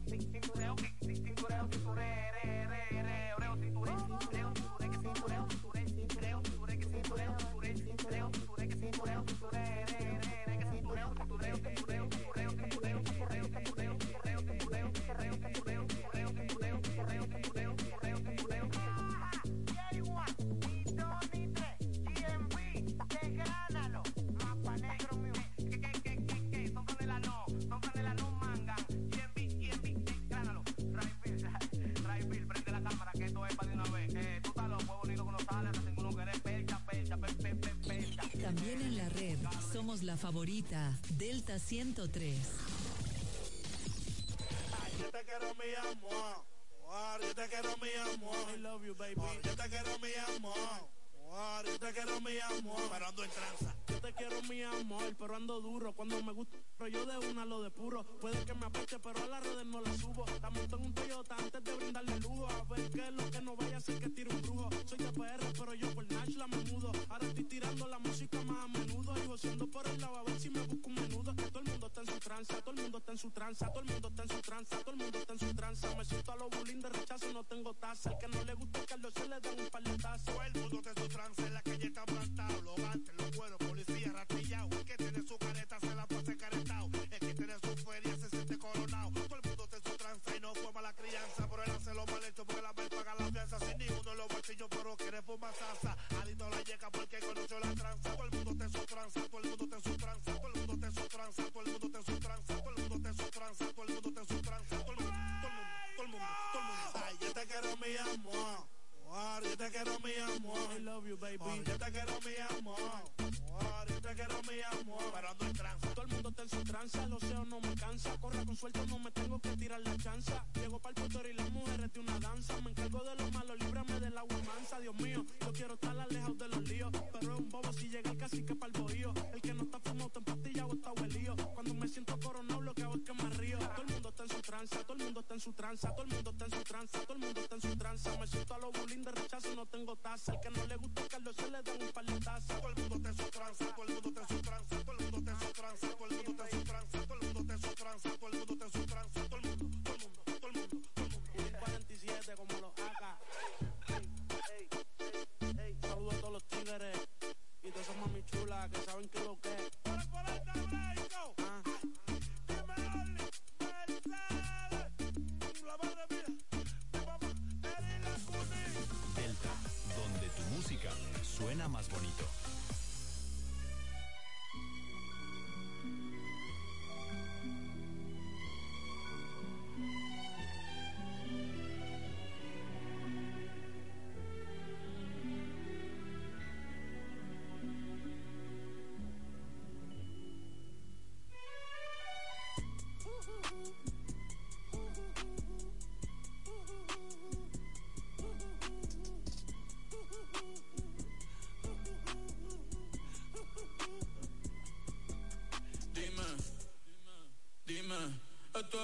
También 38.65 38.93
en 38.93 38.97
la 38.97 39.09
red 39.11 39.39
somos 39.75 40.03
la 40.03 40.17
favorita 40.17 40.99
Delta 41.19 41.59
103. 41.59 42.39
Yo 44.99 45.11
te 45.11 45.23
quiero 45.27 45.55
mi 45.55 45.93
amor. 45.93 46.47
Yo 47.21 47.35
te 47.35 47.49
quiero 47.49 47.77
mi 47.77 48.15
amor. 48.15 48.35
I 48.55 48.57
love 48.63 48.83
you, 48.87 48.95
baby. 48.95 49.21
Yo 49.45 49.55
te 49.55 49.69
quiero 49.69 49.99
mi 49.99 50.35
amor. 50.35 50.89
War, 51.13 51.67
Yo 51.67 51.79
te 51.79 51.93
quiero 51.93 52.19
mi 52.23 52.39
amor. 52.41 52.81
Pero 52.91 53.07
ando 53.07 53.25
en 53.25 53.31
tranza. 53.33 53.84
Te 54.05 54.13
quiero 54.13 54.43
mi 54.43 54.63
amor, 54.63 55.17
pero 55.19 55.35
ando 55.35 55.63
duro 55.63 55.95
cuando 55.95 56.23
me 56.23 56.33
gusta. 56.33 56.59
Pero 56.77 56.89
yo 56.89 57.07
de 57.07 57.27
una 57.27 57.47
lo 57.47 57.63
de 57.63 57.71
puro. 57.71 58.05
Puede 58.21 58.45
que 58.45 58.53
me 58.53 58.67
apeche, 58.67 58.99
pero 58.99 59.25
a 59.25 59.27
las 59.29 59.43
redes 59.43 59.65
no 59.65 59.81
la 59.81 59.97
subo. 59.97 60.27
La 60.43 60.51
monto 60.51 60.77
en 60.77 60.85
un 60.85 60.93
Toyota 60.93 61.35
antes 61.37 61.65
de 61.65 61.73
brindarle 61.73 62.21
lujo. 62.21 62.47
A 62.47 62.65
ver 62.65 62.91
qué 62.91 63.09
es 63.09 63.15
lo 63.15 63.31
que 63.31 63.41
no 63.41 63.57
vaya 63.57 63.79
a 63.79 63.81
ser 63.81 63.99
que 64.01 64.11
tire 64.11 64.29
un 64.35 64.43
brujo. 64.43 64.69
Soy 64.85 64.99
de 64.99 65.11
PR, 65.11 65.47
pero 65.59 65.73
yo 65.73 65.91
por 65.95 66.13
Nash 66.13 66.37
la 66.37 66.47
me 66.47 66.59
mudo. 66.65 66.93
Ahora 67.09 67.27
estoy 67.27 67.45
tirando 67.45 67.89
la 67.89 67.99
música 67.99 68.43
más 68.43 68.65
a 68.65 68.69
menudo. 68.69 69.15
Y 69.17 69.39
siendo 69.39 69.71
por 69.71 69.89
el 69.89 69.99
lado 69.99 70.19
a 70.19 70.23
ver 70.23 70.39
si 70.39 70.51
me 70.51 70.61
busco 70.61 70.89
un 70.91 70.95
menudo. 70.97 71.35
Todo 71.35 71.61
el 71.61 71.71
mundo 71.71 71.87
está 71.87 72.01
en 72.03 72.07
su 72.07 72.19
tranza, 72.21 72.61
todo 72.61 72.71
el 72.75 72.83
mundo 72.83 72.99
está 72.99 73.13
en 73.13 73.19
su 73.19 73.31
tranza, 73.31 73.73
todo 73.73 73.81
el 73.81 73.91
mundo 73.91 74.09
está 74.09 74.23
en 74.23 74.29
su 74.29 74.43
tranza, 74.43 74.79
todo 74.81 74.91
el 74.91 74.97
mundo 74.99 75.19
está 75.19 75.33
en 75.33 75.39
su 75.39 75.55
tranza. 75.55 75.95
Me 75.97 76.05
siento 76.05 76.33
a 76.33 76.37
los 76.37 76.51
bullying 76.51 76.81
de 76.81 76.89
rechazo, 76.91 77.33
no 77.33 77.45
tengo 77.45 77.73
taza. 77.73 78.11
El 78.11 78.19
que 78.19 78.29
no 78.29 78.45
le 78.45 78.53
gusta 78.53 78.81
el 78.81 78.87
Carlos 78.87 79.13
se 79.17 79.29
le 79.29 79.41
da 79.41 79.51
un 79.51 79.71
par 79.71 79.83
de 79.83 79.97
tazas. 79.97 80.25
Todo 80.25 80.43
el 80.43 80.53
mundo 80.61 80.77
está 80.77 80.91
en 80.91 80.97
su 80.97 81.09
tranza, 81.09 81.47
en 81.47 81.55
la 81.55 81.63
calle 81.63 81.87
está 81.87 82.05
plantado. 82.05 82.63
Los 82.63 82.77
guantes, 82.77 83.14
bolsillo, 94.45 94.69
pero 94.69 94.97
quiere 94.97 95.23
fumar 95.23 95.55
salsa. 95.55 95.97
Ali 96.21 96.35
no 96.37 96.49
la 96.51 96.61
llega 96.63 96.91
porque 96.91 97.19
conoció 97.19 97.59
la 97.61 97.75
tranza. 97.75 98.15
Todo 98.15 98.25
el 98.25 98.31
mundo 98.33 98.65
te 98.65 98.79
sotranza, 98.79 99.21
todo 99.23 99.41
el 99.41 99.49
mundo 99.49 99.69
te 99.69 99.89
sotranza, 99.89 100.35
todo 100.35 100.49
el 100.49 100.61
mundo 100.61 100.87
te 100.87 101.01
sotranza, 101.01 101.43
todo 101.45 101.63
el 101.63 101.73
mundo 101.73 101.91
te 101.91 102.13
sotranza, 102.13 102.55
todo 102.55 102.71
el 102.71 102.83
mundo 102.83 103.09
te 103.09 103.23
sotranza, 103.23 103.67
todo 103.73 103.85
el 103.85 103.95
mundo 103.95 104.13
te 104.13 104.35
sotranza, 104.35 104.77
todo 104.85 104.93
el 104.93 104.99
mundo, 104.99 105.15
todo 105.41 105.49
el 105.49 105.57
mundo, 105.57 105.73
todo 105.97 106.05
el 106.05 106.09
mundo, 106.11 106.27
todo 106.53 106.61
el 106.61 106.67
mundo. 106.69 107.07
Ay, 107.07 107.17
yo 107.21 107.33
te 107.33 107.47
quiero 107.47 107.77
mi 107.79 107.97
amor. 107.97 108.74
War, 109.15 109.45
Yo 109.45 109.57
te 109.57 109.71
quiero 109.71 109.93
mi 110.01 110.13
amor. 110.35 110.59
I 110.77 110.81
love 110.81 111.07
you, 111.07 111.17
baby. 111.17 111.63
Yo 111.65 111.79
te 111.79 111.93
quiero 111.93 112.19
mi 112.27 112.59
amor. 112.59 112.77
Yo 113.89 114.01
te 114.01 114.15
quiero 114.15 114.43
mi 114.43 114.81
amor. 114.81 115.05
Pero 115.15 115.29
ando 115.29 115.47
en 115.47 115.53
tranza. 115.53 115.89
Todo 115.95 116.05
el 116.05 116.09
mundo 116.09 116.29
está 116.31 116.43
en 116.43 116.49
su 116.49 116.65
tranza, 116.65 117.05
el 117.05 117.13
océano 117.13 117.45
no 117.45 117.61
me 117.61 117.75
cansa. 117.77 118.11
Corre 118.21 118.45
con 118.45 118.57
suelto, 118.57 118.85
no 118.87 118.99
me 118.99 119.13
tengo 119.13 119.39
que 119.39 119.51
tirar 119.51 119.81
la 119.83 119.97
chanza. 119.99 120.45
Llego 120.55 120.81
para 120.81 121.01
el 121.01 121.13
poder 121.13 121.31
y 121.31 121.35
las 121.35 121.49
mujeres 121.53 121.93
de 121.93 122.01
una 122.01 122.19
danza. 122.19 122.61
Me 122.63 122.71
encargo 122.71 123.05
de 123.05 123.15
lo 123.15 123.31
malo, 123.31 123.55
líbrame 123.55 124.01
del 124.01 124.19
agua 124.19 124.37
mansa. 124.47 124.81
Dios 124.81 124.97
mío, 124.97 125.25
yo 125.41 125.53
quiero 125.53 125.75
estar 125.75 125.97
alejado 125.97 126.35
de 126.35 126.49
los 126.49 126.69
líos. 126.69 126.91
Pero 127.13 127.35
es 127.35 127.39
un 127.39 127.49
bobo 127.49 127.73
si 127.73 127.89
llega 127.89 128.11
el 128.11 128.17
cacique 128.17 128.57
para 128.57 128.73
el 128.73 128.83
bohío. 128.83 129.15
El 129.33 129.41
que 129.41 129.55
no 129.55 129.63
está 129.63 129.79
fumado, 129.79 130.07
está 130.09 130.19
empastillado, 130.19 130.73
está 130.75 130.93
huelío. 130.93 131.37
Cuando 131.55 131.75
me 131.75 131.87
siento 131.87 132.19
coronado, 132.19 132.54
tranza, 134.55 134.85
todo 134.85 134.97
el 134.97 135.05
mundo 135.05 135.21
está 135.21 135.35
en 135.35 135.41
su 135.41 135.53
tranza, 135.53 135.91
todo 135.91 136.03
el 136.05 136.15
mundo 136.15 136.31
está 136.31 136.45
en 136.45 136.51
su 136.53 136.63
tranza, 136.63 137.01
todo 137.01 137.13
el 137.15 137.19
mundo 137.19 137.41
está 137.41 137.55
en 137.57 137.61
su 137.61 137.77
tranza. 137.77 138.19
Me 138.21 138.27
siento 138.29 138.55
a 138.55 138.59
los 138.59 138.73
bullying 138.73 139.03
de 139.03 139.11
rechazo, 139.11 139.55
no 139.57 139.67
tengo 139.67 139.97
taza. 139.97 140.33
El 140.33 140.41
que 140.41 140.51
no 140.51 140.67
le 140.67 140.77
gusta 140.77 141.03
Carlos 141.11 141.35
se 141.37 141.51
le 141.51 141.63
da 141.63 141.73
un 141.73 141.93
par. 141.93 142.05
Todo 142.07 142.69
el 142.69 142.77
mundo 142.77 142.97
está 142.97 143.09
en 143.09 143.17
su 143.17 143.31
tranza, 143.31 143.65
todo 143.75 143.83
el 143.83 143.95
mundo 143.95 144.09
está 144.09 144.21
en 144.21 144.29
su 144.29 144.43
tranza, 144.43 144.77
todo 144.85 144.93
el 144.93 145.03
mundo 145.03 145.19
está 145.19 145.33
en 145.33 145.41
su 145.41 145.53
tranza, 145.53 145.89
todo 145.89 146.07
el 146.07 146.15
mundo 146.15 146.31
está 146.31 146.45
en 146.45 146.53
su 146.53 146.65
tranza, 146.65 146.99
todo 147.03 147.15
el 147.15 147.27
mundo 147.27 147.41
está 147.41 147.55
en 147.55 147.63
su 147.63 147.75
tranza, 147.75 148.11
todo 148.15 148.29
el 148.29 148.39
mundo 148.39 148.53
está 148.55 148.65
en 148.65 148.73
su 148.73 148.87
tranza, 148.87 149.21
todo 149.29 149.37
el 149.37 149.47
mundo, 149.49 149.64
más 171.69 171.89
bonito. 171.89 172.44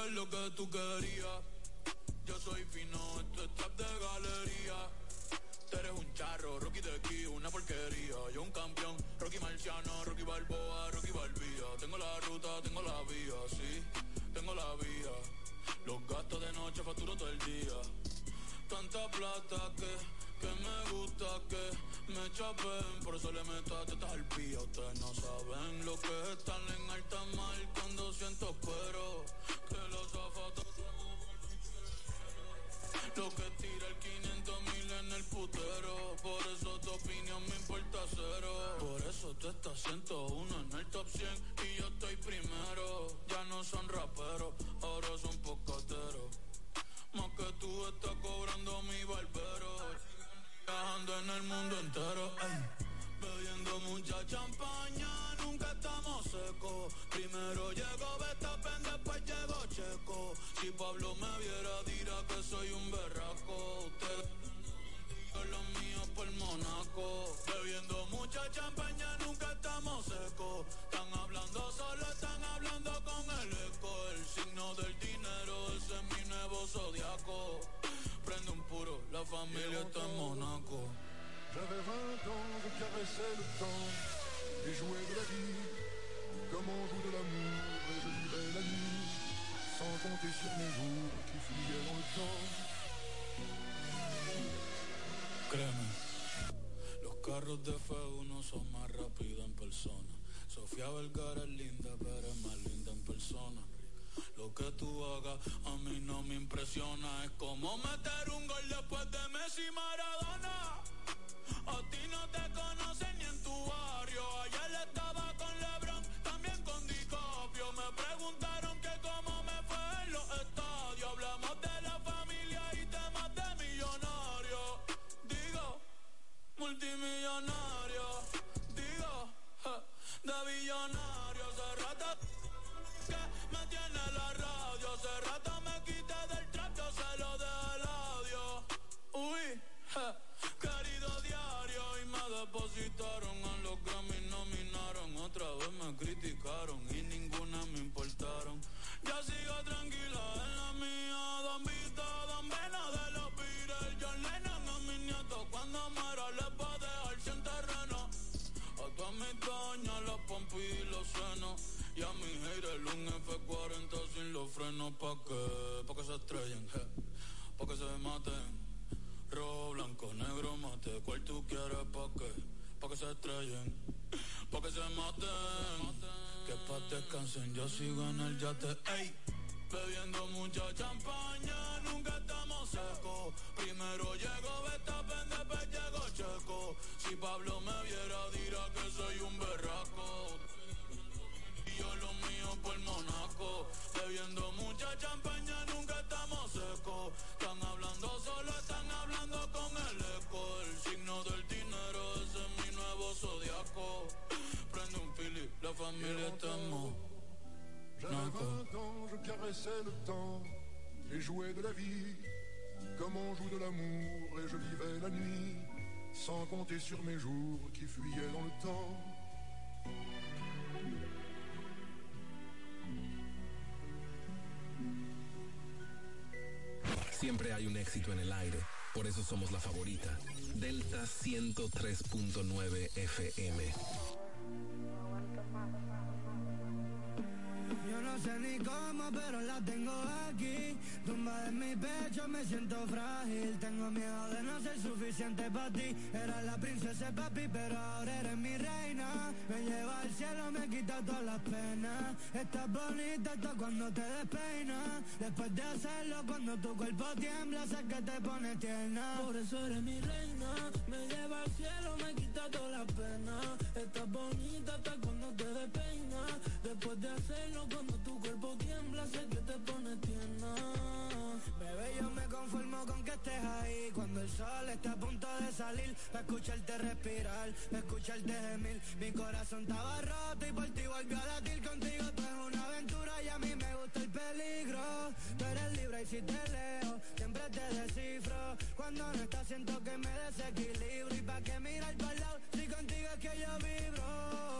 Lo 0.08 0.28
que 0.28 0.50
tú 0.56 0.68
querías. 0.70 1.42
Yo 2.24 2.38
soy 2.40 2.64
fino, 2.64 3.20
esto 3.20 3.44
es 3.44 3.54
trap 3.54 3.76
de 3.76 3.84
galería. 3.84 4.90
Tú 5.70 5.76
eres 5.76 5.92
un 5.92 6.14
charro, 6.14 6.58
Rocky 6.58 6.80
de 6.80 6.94
aquí, 6.94 7.26
una 7.26 7.50
porquería. 7.50 8.16
Yo 8.34 8.42
un 8.42 8.50
campeón, 8.50 8.96
Rocky 9.18 9.38
Marciano, 9.38 10.04
Rocky 10.04 10.22
Balboa, 10.22 10.90
Rocky 10.90 11.10
Balbía. 11.12 11.66
Tengo 11.78 11.98
la 11.98 12.20
ruta, 12.20 12.48
tengo 12.62 12.82
la 12.82 13.02
vía, 13.02 13.40
sí, 13.48 13.82
tengo 14.34 14.54
la 14.54 14.74
vía. 14.76 15.12
Los 15.86 16.06
gastos 16.08 16.40
de 16.40 16.52
noche 16.52 16.82
facturo 16.82 17.16
todo 17.16 17.28
el 17.28 17.38
día. 17.40 17.78
Tanta 18.68 19.10
plata 19.10 19.72
que, 19.76 20.46
que 20.46 20.52
me 20.62 20.90
gusta 20.90 21.26
que 21.48 22.12
me 22.12 22.32
chapen. 22.32 23.04
Por 23.04 23.16
eso 23.16 23.30
le 23.32 23.44
meto 23.44 23.76
a 23.76 23.86
tetas 23.86 24.12
al 24.12 24.24
pía. 24.28 24.58
Ustedes 24.60 25.00
no 25.00 25.14
saben 25.14 25.84
lo 25.84 25.98
que 26.00 26.32
es 26.32 26.39
lo 33.20 33.28
que 33.28 33.50
tira 33.60 33.86
el 33.86 33.96
500 33.96 34.62
mil 34.62 34.92
en 34.92 35.12
el 35.12 35.24
putero. 35.24 36.16
Por 36.22 36.40
eso 36.54 36.80
tu 36.80 36.90
opinión 36.90 37.42
me 37.48 37.56
importa 37.56 37.98
cero. 38.08 38.76
Por 38.78 39.00
eso 39.02 39.34
tú 39.38 39.48
estás 39.50 39.78
101 39.82 40.60
en 40.60 40.78
el 40.78 40.86
top 40.86 41.06
100 41.06 41.49
Créeme, 95.50 95.88
los 97.02 97.16
carros 97.24 97.64
de 97.64 97.72
F1 97.72 98.42
son 98.42 98.70
más 98.72 98.90
rápidos 98.92 99.44
en 99.46 99.54
persona. 99.54 100.16
Sofía 100.46 100.90
Vergara 100.90 101.42
es 101.42 101.48
linda, 101.48 101.90
pero 101.98 102.26
es 102.26 102.36
más 102.36 102.56
linda 102.58 102.92
en 102.92 103.04
persona. 103.04 103.62
Lo 104.36 104.54
que 104.54 104.70
tú 104.72 105.04
hagas 105.04 105.40
a 105.64 105.76
mí 105.78 106.00
no 106.00 106.22
me 106.22 106.34
impresiona. 106.34 107.24
Es 107.24 107.30
como 107.32 107.78
meter 107.78 108.30
un 108.30 108.46
gol 108.46 108.68
después 108.68 109.10
de 109.10 109.28
Messi 109.30 109.70
Maradona. 109.72 110.82
A 111.66 111.90
ti 111.90 112.06
no 112.10 112.28
te 112.28 112.49
¿Pa' 165.10 165.94
que 165.96 166.04
se 166.04 166.14
estrellen, 166.14 166.68
je. 166.68 167.66
Que 167.66 167.76
se 167.76 167.98
maten. 167.98 168.46
Rojo, 169.28 169.70
blanco, 169.72 170.14
negro, 170.14 170.56
mate. 170.56 171.02
¿Cuál 171.04 171.24
tú 171.24 171.44
quieres? 171.48 171.84
¿Pa' 171.92 172.08
qué? 172.16 172.32
Pa' 172.80 172.88
que 172.88 172.96
se 172.96 173.10
estrellen. 173.10 173.74
Pa' 174.52 174.60
que 174.62 174.70
se 174.70 174.88
maten. 174.94 175.98
Que 176.46 176.54
pa' 176.66 176.78
descansen, 176.88 177.52
yo 177.52 177.68
sigo 177.68 178.08
en 178.08 178.20
el 178.20 178.38
yate. 178.38 178.68
Ey. 178.98 179.12
Bebiendo 179.72 180.26
mucha 180.28 180.74
champaña, 180.74 181.80
nunca 181.80 182.16
estamos 182.16 182.70
secos. 182.70 183.34
Primero 183.56 184.14
llegó 184.14 184.62
Betapen, 184.62 185.28
después 185.28 185.70
llegó 185.70 186.08
Checo. 186.10 186.76
Si 186.98 187.16
Pablo 187.16 187.60
me 187.60 187.82
viera, 187.82 188.30
dirá 188.30 188.64
que 188.74 188.90
soy 188.90 189.20
un 189.20 189.29
le 209.90 210.06
temps 210.06 210.42
et 211.12 211.20
jouais 211.20 211.52
de 211.52 211.62
la 211.62 211.72
vie 211.72 212.16
comme 212.98 213.16
on 213.16 213.34
joue 213.34 213.48
de 213.48 213.58
l'amour 213.58 214.38
et 214.38 214.48
je 214.48 214.56
vivais 214.56 215.00
la 215.02 215.10
nuit 215.10 215.56
sans 216.12 216.46
compter 216.46 216.78
sur 216.78 217.02
mes 217.02 217.18
jours 217.18 217.60
qui 217.72 217.86
fuyaient 217.86 218.30
dans 218.32 218.44
le 218.44 218.62
temps. 218.62 218.96
Siempre 227.12 227.52
hay 227.52 227.66
un 227.66 227.76
éxito 227.76 228.12
en 228.12 228.18
el 228.18 228.32
aire. 228.32 228.66
Por 228.94 229.06
eso 229.06 229.22
somos 229.22 229.52
la 229.52 229.60
favorita. 229.60 230.18
Delta 230.54 231.04
103.9 231.04 232.96
FM. 232.96 233.62
Suficiente 245.30 245.50
para 245.50 245.70
ti. 245.70 245.96
Era 246.12 246.42
la 246.42 246.56
princesa 246.56 247.10
papi, 247.14 247.48
pero 247.52 247.78
ahora 247.78 248.20
eres 248.20 248.36
mi 248.36 248.56
reina. 248.56 249.32
Me 249.48 249.62
lleva 249.62 250.00
al 250.00 250.10
cielo, 250.10 250.50
me 250.50 250.68
quita 250.68 251.00
todas 251.04 251.22
las 251.24 251.40
penas. 251.42 252.16
Estás 252.34 252.72
bonita 252.72 253.32
hasta 253.32 253.50
cuando 253.50 253.90
te 253.92 254.02
despeinas. 254.02 255.02
Después 255.18 255.54
de 255.54 255.62
hacerlo, 255.62 256.16
cuando 256.26 256.56
tu 256.58 256.76
cuerpo 256.76 257.04
tiembla, 257.18 257.66
sé 257.66 257.76
que 257.88 258.02
te 258.02 258.20
pone 258.20 258.56
tierna. 258.56 259.20
Por 259.24 259.36
eso 259.36 259.66
eres 259.66 259.82
mi 259.82 260.00
reina, 260.00 260.54
me 260.88 261.06
lleva 261.06 261.42
al 261.42 261.50
cielo, 261.52 261.96
me 261.96 262.14
quita 262.14 262.50
todas 262.50 262.70
las 262.72 262.92
penas. 262.92 263.46
Estás 263.74 264.10
bonita 264.10 264.74
hasta 264.74 264.92
cuando 265.02 265.32
te 265.32 265.46
despeinas. 265.46 266.32
Después 266.62 267.00
de 267.00 267.08
hacerlo, 267.08 267.68
cuando 267.72 267.94
tu 267.98 268.18
cuerpo 268.20 268.56
tiembla, 268.58 269.06
sé 269.06 269.26
que 269.28 269.36
te 269.36 269.58
pone 269.58 269.96
tierna. 269.96 270.89
Yo 272.00 272.10
me 272.10 272.22
conformo 272.22 272.86
con 272.86 273.04
que 273.04 273.10
estés 273.10 273.44
ahí. 273.44 273.90
Cuando 273.94 274.20
el 274.22 274.30
sol 274.30 274.68
está 274.70 274.92
a 274.92 274.96
punto 274.96 275.28
de 275.40 275.52
salir 275.52 275.94
Pa' 276.12 276.20
escucharte 276.20 276.78
respirar, 276.78 277.50
pa' 277.70 277.78
escucharte 277.78 278.32
gemir. 278.32 278.80
Mi 278.98 279.12
corazón 279.12 279.62
estaba 279.62 280.00
roto 280.00 280.46
y 280.46 280.52
por 280.52 280.68
ti 280.70 280.86
volvió 280.86 281.18
a 281.20 281.26
latir. 281.26 281.62
Contigo 281.62 282.04
tú 282.16 282.22
es 282.22 282.46
una 282.48 282.64
aventura 282.64 283.22
y 283.22 283.28
a 283.28 283.38
mí 283.38 283.54
me 283.54 283.74
gusta 283.76 284.00
el 284.00 284.10
peligro. 284.10 284.80
Tú 285.36 285.44
eres 285.44 285.76
libre 285.76 286.02
y 286.02 286.06
si 286.06 286.22
te 286.22 286.48
leo, 286.54 287.00
siempre 287.16 287.42
te 287.50 287.74
descifro. 287.74 288.56
Cuando 288.76 289.12
no 289.12 289.22
estás 289.22 289.46
siento 289.46 289.84
que 289.84 289.98
me 289.98 290.10
desequilibro. 290.24 291.14
Y 291.14 291.22
pa' 291.22 291.40
que 291.42 291.60
mirar 291.60 291.94
para 291.96 292.14
lado, 292.14 292.40
si 292.54 292.66
contigo 292.66 293.08
es 293.12 293.18
que 293.20 293.38
yo 293.38 293.58
vibro 293.58 294.59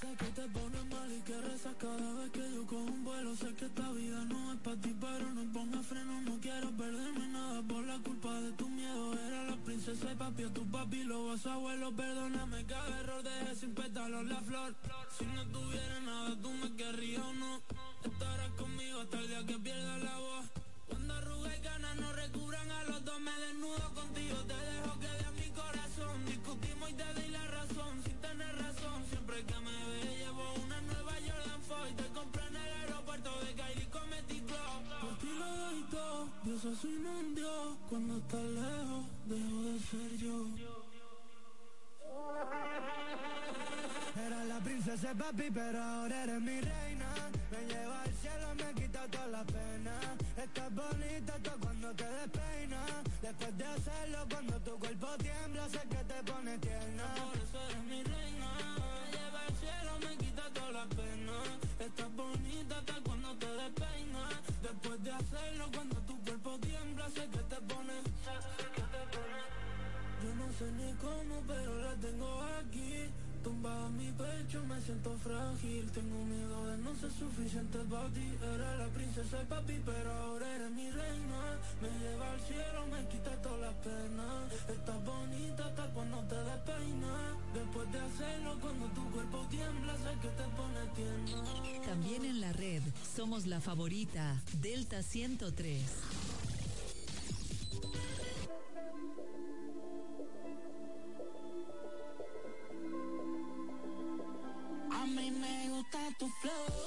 Sé 0.00 0.06
que 0.14 0.26
te 0.26 0.42
pones 0.50 0.86
mal 0.90 1.12
y 1.12 1.20
que 1.22 1.36
rezas 1.40 1.74
cada 1.76 2.14
vez 2.14 2.30
que 2.30 2.54
yo 2.54 2.64
cojo 2.66 2.84
un 2.84 3.02
vuelo. 3.02 3.34
Sé 3.34 3.52
que 3.54 3.64
esta 3.64 3.90
vida 3.90 4.24
no 4.26 4.52
es 4.52 4.60
para 4.60 4.76
ti, 4.76 4.94
pero 5.00 5.34
no 5.34 5.52
ponga 5.52 5.82
freno. 5.82 6.20
No 6.20 6.38
quiero 6.40 6.70
perderme 6.70 7.26
nada 7.26 7.60
por 7.62 7.84
la 7.84 7.98
culpa 7.98 8.32
de 8.40 8.52
tu 8.52 8.68
miedo. 8.68 9.18
Era 9.18 9.42
la 9.50 9.56
princesa 9.56 10.12
y 10.12 10.14
papi 10.14 10.44
a 10.44 10.54
tu 10.54 10.64
papi, 10.70 11.02
lo 11.02 11.26
vas 11.26 11.44
abuelo. 11.46 11.90
Perdóname 11.96 12.64
cada 12.66 13.00
error, 13.00 13.24
dejé 13.24 13.56
sin 13.56 13.74
pétalos 13.74 14.24
la 14.26 14.40
flor. 14.42 14.76
Si 15.18 15.26
no 15.26 15.44
tuviera 15.48 16.00
nada, 16.00 16.36
tú 16.40 16.50
me 16.52 16.76
querrías 16.76 17.24
o 17.24 17.32
no. 17.32 17.60
Estarás 18.04 18.50
conmigo 18.52 19.00
hasta 19.00 19.18
el 19.18 19.26
día 19.26 19.46
que 19.46 19.58
pierda 19.58 19.98
la 19.98 20.16
voz. 20.18 20.46
Cuando 20.86 21.14
arruga 21.14 21.56
y 21.56 21.60
ganas 21.60 21.96
no 21.96 22.12
recubran 22.12 22.70
a 22.70 22.84
los 22.84 23.04
dos, 23.04 23.20
me 23.20 23.32
desnudo 23.32 23.94
contigo. 23.94 24.36
Te 24.46 24.54
dejo 24.54 24.98
que 25.00 25.08
de 25.08 25.30
mi 25.40 25.50
corazón. 25.50 26.24
Discutimos 26.24 26.88
y 26.88 26.94
te 26.94 27.14
doy 27.14 27.28
la 27.30 27.46
razón, 27.48 28.02
que 29.44 29.58
me 29.60 29.84
ve, 29.88 30.16
llevo 30.18 30.54
una 30.64 30.80
nueva 30.80 31.12
Jordan 31.12 31.60
4. 31.68 31.96
Te 31.96 32.08
compré 32.12 32.46
en 32.46 32.56
el 32.56 32.72
aeropuerto 32.80 33.30
de 33.40 33.54
Kylie 33.54 33.90
cometí 33.90 34.40
club. 34.40 34.82
Por 35.00 35.18
ti 35.18 35.28
lo 35.38 35.46
doy 35.46 35.82
todo, 35.90 36.28
Dios 36.44 36.78
soy 36.80 36.96
un 36.96 37.34
Dios. 37.34 37.76
Cuando 37.88 38.18
estás 38.18 38.42
lejos, 38.42 39.04
dejo 39.26 39.62
de 39.62 39.78
ser 39.80 40.16
yo. 40.16 40.46
Era 44.26 44.44
la 44.44 44.58
princesa 44.60 45.14
papi, 45.14 45.50
pero 45.52 45.82
ahora 45.82 46.24
eres 46.24 46.40
mi 46.40 46.60
reina. 46.60 47.08
Me 47.50 47.66
lleva 47.66 48.02
al 48.02 48.14
cielo, 48.14 48.54
me 48.56 48.82
quita 48.82 49.06
toda 49.08 49.26
la 49.28 49.44
pena. 49.44 49.94
Estás 50.36 50.74
bonita 50.74 51.34
hasta 51.34 51.52
cuando 51.52 51.94
te 51.94 52.04
despeinas. 52.04 52.90
Después 53.22 53.58
de 53.58 53.64
hacerlo, 53.64 54.18
cuando 54.30 54.60
tu 54.60 54.78
cuerpo 54.78 55.08
tiembla, 55.18 55.68
sé 55.68 55.80
que 55.88 56.02
te 56.10 56.32
pone 56.32 56.58
tierna. 56.58 57.14
Por 57.14 57.36
eso 57.36 57.58
eres 57.70 57.84
mi 57.84 58.02
reina. 58.02 58.37
Estás 61.78 62.12
bonita 62.16 62.78
hasta 62.78 62.94
cuando 63.04 63.36
te 63.36 63.46
despeinas. 63.46 64.34
Después 64.62 65.04
de 65.04 65.12
hacerlo, 65.12 65.64
cuando 65.72 65.96
tu 66.02 66.20
cuerpo 66.24 66.58
tiembla, 66.58 67.08
sé 67.10 67.28
que 67.28 67.38
te 67.38 67.56
pone. 67.56 67.94
Sé 68.24 68.66
que 68.74 68.82
te 68.82 69.02
pone. 69.14 69.40
Yo 70.22 70.34
no 70.34 70.52
sé 70.52 70.72
ni 70.72 70.92
cómo, 70.94 71.42
pero 71.46 71.78
la 71.82 71.94
tengo 71.94 72.42
aquí. 72.58 73.10
Tumbada 73.42 73.86
en 73.86 73.96
mi 73.96 74.12
pecho, 74.12 74.64
me 74.66 74.80
siento 74.82 75.16
frágil. 75.18 75.90
Tengo 75.92 76.24
miedo 76.24 76.66
de 76.66 76.78
no 76.78 76.94
ser 76.96 77.10
suficiente 77.12 77.78
para 77.90 78.08
ti. 78.08 78.28
Era 78.54 78.76
la 78.76 78.88
princesa 78.88 79.42
y 79.42 79.46
papi, 79.46 79.80
pero 79.84 80.12
ahora 80.12 80.56
eres 80.56 80.70
mi 80.70 80.90
reina. 80.90 81.58
Me 81.80 81.88
lleva 82.00 82.32
al 82.32 82.40
cielo, 82.40 82.86
me 82.90 83.08
quita 83.08 83.30
todas 83.42 83.60
las 83.60 83.74
penas. 83.74 84.52
Estás 84.68 85.04
bonita 85.04 85.66
hasta 85.66 85.86
cuando 85.90 86.18
te 86.24 86.34
despeinas. 86.34 87.36
Después 87.54 87.92
de 87.92 88.00
hacerlo, 88.00 88.58
cuando 88.60 88.86
tu 88.88 89.10
cuerpo 89.10 89.46
tiembla, 89.50 89.94
sé 89.96 90.18
que 90.20 90.28
te 90.28 90.44
pone 90.58 90.80
tierna. 90.96 91.86
También 91.86 92.24
en 92.24 92.40
la 92.40 92.52
red 92.52 92.82
somos 93.16 93.46
la 93.46 93.60
favorita 93.60 94.42
Delta 94.60 95.02
103. 95.02 96.57
Tu 106.18 106.26
flow, 106.40 106.77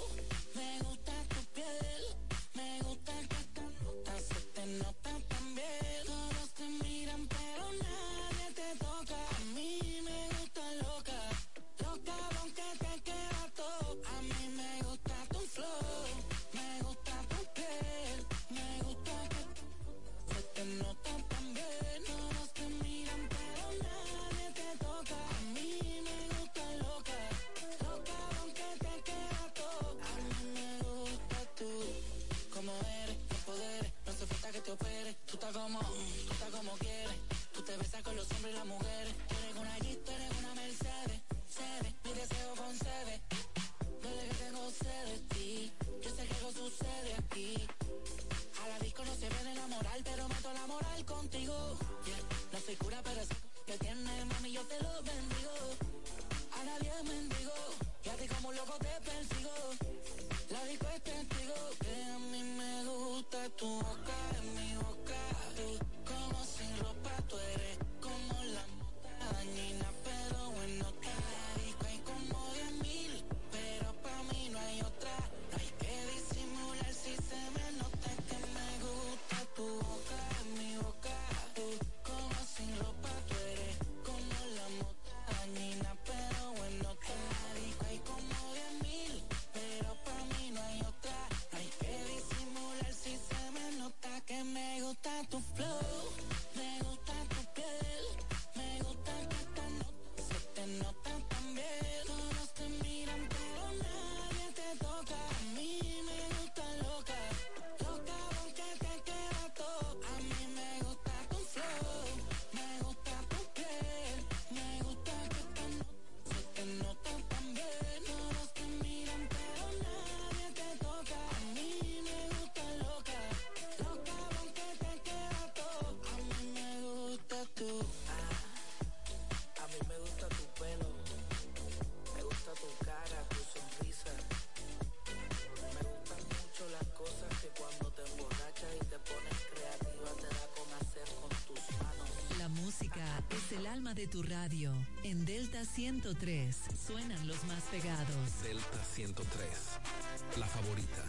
tu 144.08 144.24
radio. 144.24 144.72
En 145.04 145.26
Delta 145.26 145.64
103 145.66 146.56
suenan 146.88 147.28
los 147.28 147.44
más 147.46 147.64
pegados. 147.72 148.44
Delta 148.44 148.84
103, 148.84 149.50
la 150.38 150.48
favorita. 150.48 151.04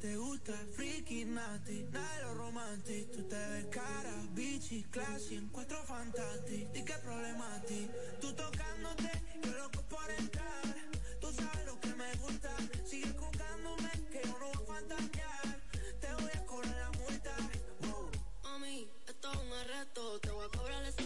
Te 0.00 0.16
gusta, 0.16 0.52
freaky, 0.72 1.24
nasty, 1.24 1.86
nada 1.92 2.16
de 2.16 2.22
lo 2.24 2.34
romantic. 2.34 3.10
Tú 3.12 3.22
te 3.22 3.36
ves 3.36 3.66
cara, 3.70 4.12
bichi, 4.32 4.84
classy, 4.90 5.36
en 5.36 5.48
cuatro 5.48 5.82
fantastic. 5.84 6.68
¿Y 6.74 6.84
qué 6.84 6.94
problema 7.04 7.54
a 7.54 7.62
ti? 7.62 7.88
Tú 8.20 8.32
tocándote, 8.32 9.10
yo 9.42 9.52
loco 9.52 9.82
por 9.88 10.10
entrar. 10.18 10.62
Tú 11.20 11.32
sabes 11.32 11.66
lo 11.66 11.80
que 11.80 11.94
me 11.94 12.12
gusta. 12.16 12.54
Sigue 12.84 13.10
jugándome 13.18 13.90
que 14.10 14.20
yo 14.24 14.38
no 14.38 14.52
voy 14.52 14.62
a 14.62 14.66
fantasear. 14.66 15.60
Te 16.00 16.12
voy 16.14 16.30
a 16.34 16.46
cobrar 16.46 16.76
la 16.76 16.90
multa. 16.98 17.36
Wow. 17.82 18.10
Mami, 18.42 18.88
esto 19.06 19.32
es 19.32 19.38
un 19.38 19.52
arresto. 19.52 20.20
Te 20.20 20.30
voy 20.30 20.46
a 20.46 20.58
cobrar 20.58 20.84
esa 20.84 21.05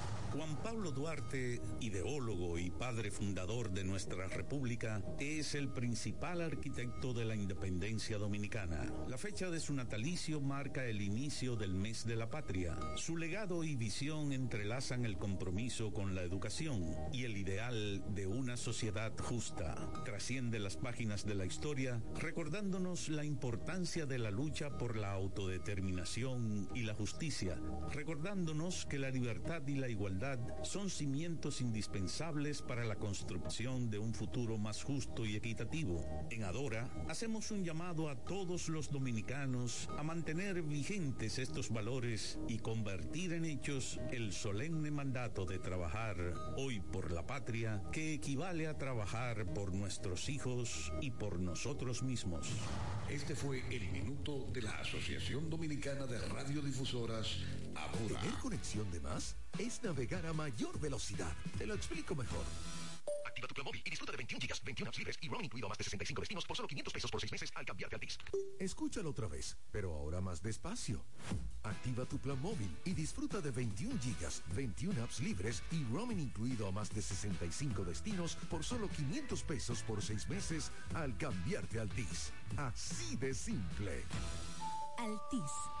Juan 0.31 0.55
Pablo 0.63 0.91
Duarte, 0.91 1.59
ideólogo 1.81 2.57
y 2.57 2.71
padre 2.71 3.11
fundador 3.11 3.69
de 3.71 3.83
nuestra 3.83 4.29
república, 4.29 5.03
es 5.19 5.55
el 5.55 5.67
principal 5.67 6.39
arquitecto 6.39 7.13
de 7.13 7.25
la 7.25 7.35
independencia 7.35 8.17
dominicana. 8.17 8.89
La 9.09 9.17
fecha 9.17 9.49
de 9.49 9.59
su 9.59 9.73
natalicio 9.73 10.39
marca 10.39 10.85
el 10.85 11.01
inicio 11.01 11.57
del 11.57 11.75
mes 11.75 12.05
de 12.05 12.15
la 12.15 12.29
patria. 12.29 12.79
Su 12.95 13.17
legado 13.17 13.65
y 13.65 13.75
visión 13.75 14.31
entrelazan 14.31 15.03
el 15.03 15.17
compromiso 15.17 15.91
con 15.91 16.15
la 16.15 16.21
educación 16.21 16.95
y 17.11 17.25
el 17.25 17.35
ideal 17.35 18.01
de 18.15 18.25
una 18.25 18.55
sociedad 18.55 19.11
justa. 19.19 19.75
Trasciende 20.05 20.59
las 20.59 20.77
páginas 20.77 21.25
de 21.25 21.35
la 21.35 21.45
historia 21.45 22.01
recordándonos 22.17 23.09
la 23.09 23.25
importancia 23.25 24.05
de 24.05 24.17
la 24.17 24.31
lucha 24.31 24.77
por 24.77 24.95
la 24.95 25.11
autodeterminación 25.11 26.69
y 26.73 26.83
la 26.83 26.93
justicia, 26.93 27.59
recordándonos 27.91 28.85
que 28.85 28.97
la 28.97 29.09
libertad 29.09 29.67
y 29.67 29.75
la 29.75 29.89
igualdad 29.89 30.20
son 30.63 30.89
cimientos 30.89 31.61
indispensables 31.61 32.61
para 32.61 32.85
la 32.85 32.95
construcción 32.95 33.89
de 33.89 33.97
un 33.97 34.13
futuro 34.13 34.57
más 34.57 34.83
justo 34.83 35.25
y 35.25 35.35
equitativo. 35.35 36.05
En 36.29 36.43
Adora 36.43 36.89
hacemos 37.09 37.49
un 37.49 37.63
llamado 37.63 38.07
a 38.07 38.15
todos 38.15 38.69
los 38.69 38.91
dominicanos 38.91 39.89
a 39.97 40.03
mantener 40.03 40.61
vigentes 40.61 41.39
estos 41.39 41.69
valores 41.69 42.37
y 42.47 42.59
convertir 42.59 43.33
en 43.33 43.45
hechos 43.45 43.99
el 44.11 44.31
solemne 44.31 44.91
mandato 44.91 45.45
de 45.45 45.57
trabajar 45.57 46.17
hoy 46.55 46.79
por 46.79 47.11
la 47.11 47.25
patria 47.25 47.81
que 47.91 48.13
equivale 48.13 48.67
a 48.67 48.77
trabajar 48.77 49.51
por 49.53 49.73
nuestros 49.73 50.29
hijos 50.29 50.93
y 51.01 51.09
por 51.09 51.39
nosotros 51.39 52.03
mismos. 52.03 52.47
Este 53.09 53.35
fue 53.35 53.63
el 53.71 53.91
minuto 53.91 54.47
de 54.53 54.61
la 54.61 54.77
Asociación 54.77 55.49
Dominicana 55.49 56.05
de 56.05 56.19
Radiodifusoras, 56.19 57.39
Adora. 57.75 58.19
¿Tener 58.21 58.37
conexión 58.39 58.89
de 58.91 58.99
más? 58.99 59.35
Es 59.57 59.81
navegar 59.83 60.25
a 60.25 60.33
mayor 60.33 60.79
velocidad. 60.79 61.31
Te 61.57 61.65
lo 61.65 61.73
explico 61.73 62.15
mejor. 62.15 62.43
Activa 63.25 63.47
tu 63.47 63.53
plan 63.53 63.65
móvil 63.65 63.81
y 63.85 63.89
disfruta 63.89 64.11
de 64.11 64.17
21 64.17 64.41
gigas, 64.41 64.63
21 64.63 64.89
apps 64.89 64.97
libres 64.97 65.17
y 65.21 65.29
roaming 65.29 65.45
incluido 65.45 65.67
a 65.67 65.69
más 65.69 65.77
de 65.77 65.83
65 65.83 66.21
destinos 66.21 66.45
por 66.45 66.57
solo 66.57 66.67
500 66.67 66.93
pesos 66.93 67.11
por 67.11 67.21
6 67.21 67.31
meses 67.31 67.51
al 67.55 67.65
cambiarte 67.65 67.95
a 67.95 67.97
Altis. 67.97 68.17
Escúchalo 68.59 69.09
otra 69.09 69.27
vez, 69.27 69.57
pero 69.71 69.93
ahora 69.93 70.21
más 70.21 70.41
despacio. 70.41 71.03
Activa 71.63 72.05
tu 72.05 72.17
plan 72.19 72.39
móvil 72.41 72.75
y 72.85 72.93
disfruta 72.93 73.39
de 73.39 73.51
21 73.51 73.99
gigas, 74.01 74.43
21 74.55 75.03
apps 75.03 75.19
libres 75.21 75.63
y 75.71 75.83
roaming 75.85 76.19
incluido 76.19 76.67
a 76.67 76.71
más 76.71 76.89
de 76.93 77.01
65 77.01 77.85
destinos 77.85 78.35
por 78.49 78.63
solo 78.63 78.89
500 78.89 79.43
pesos 79.43 79.81
por 79.83 80.01
6 80.01 80.29
meses 80.29 80.71
al 80.93 81.17
cambiarte 81.17 81.79
a 81.79 81.83
Altis. 81.83 82.33
Así 82.57 83.15
de 83.15 83.33
simple. 83.33 84.03
Altis. 84.97 85.80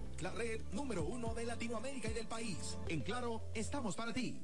la 0.21 0.31
red 0.31 0.61
número 0.71 1.03
uno 1.03 1.33
de 1.33 1.45
Latinoamérica 1.45 2.09
y 2.09 2.13
del 2.13 2.27
país. 2.27 2.77
En 2.87 3.01
Claro, 3.01 3.41
estamos 3.53 3.95
para 3.95 4.13
ti. 4.13 4.43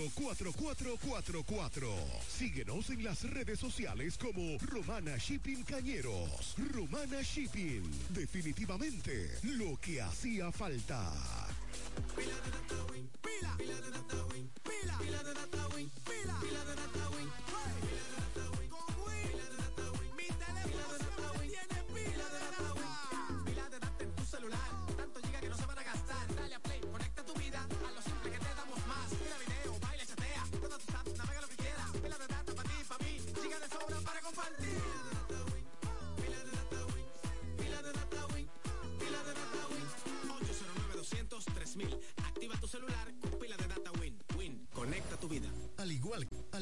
4444. 0.00 1.88
Síguenos 2.26 2.90
en 2.90 3.04
las 3.04 3.22
redes 3.30 3.58
sociales 3.58 4.16
como 4.16 4.58
Romana 4.58 5.16
Shipping 5.18 5.64
Cañeros. 5.64 6.54
Romana 6.72 7.20
Shipping. 7.22 7.82
Definitivamente 8.10 9.38
lo 9.42 9.76
que 9.78 10.00
hacía 10.00 10.50
falta. 10.50 11.12
Pila, 12.16 12.32
pila, 13.22 13.56
pila 13.56 13.80
de 13.80 13.90
data 13.90 14.24
win, 14.32 14.50
pila, 14.62 14.98
pila 14.98 15.22
de 15.22 15.34
data 15.34 15.68
win, 15.74 15.90
pila, 16.04 16.40
pila 16.40 16.64
de. 16.64 16.72
Pila 16.72 18.44
de 18.44 18.51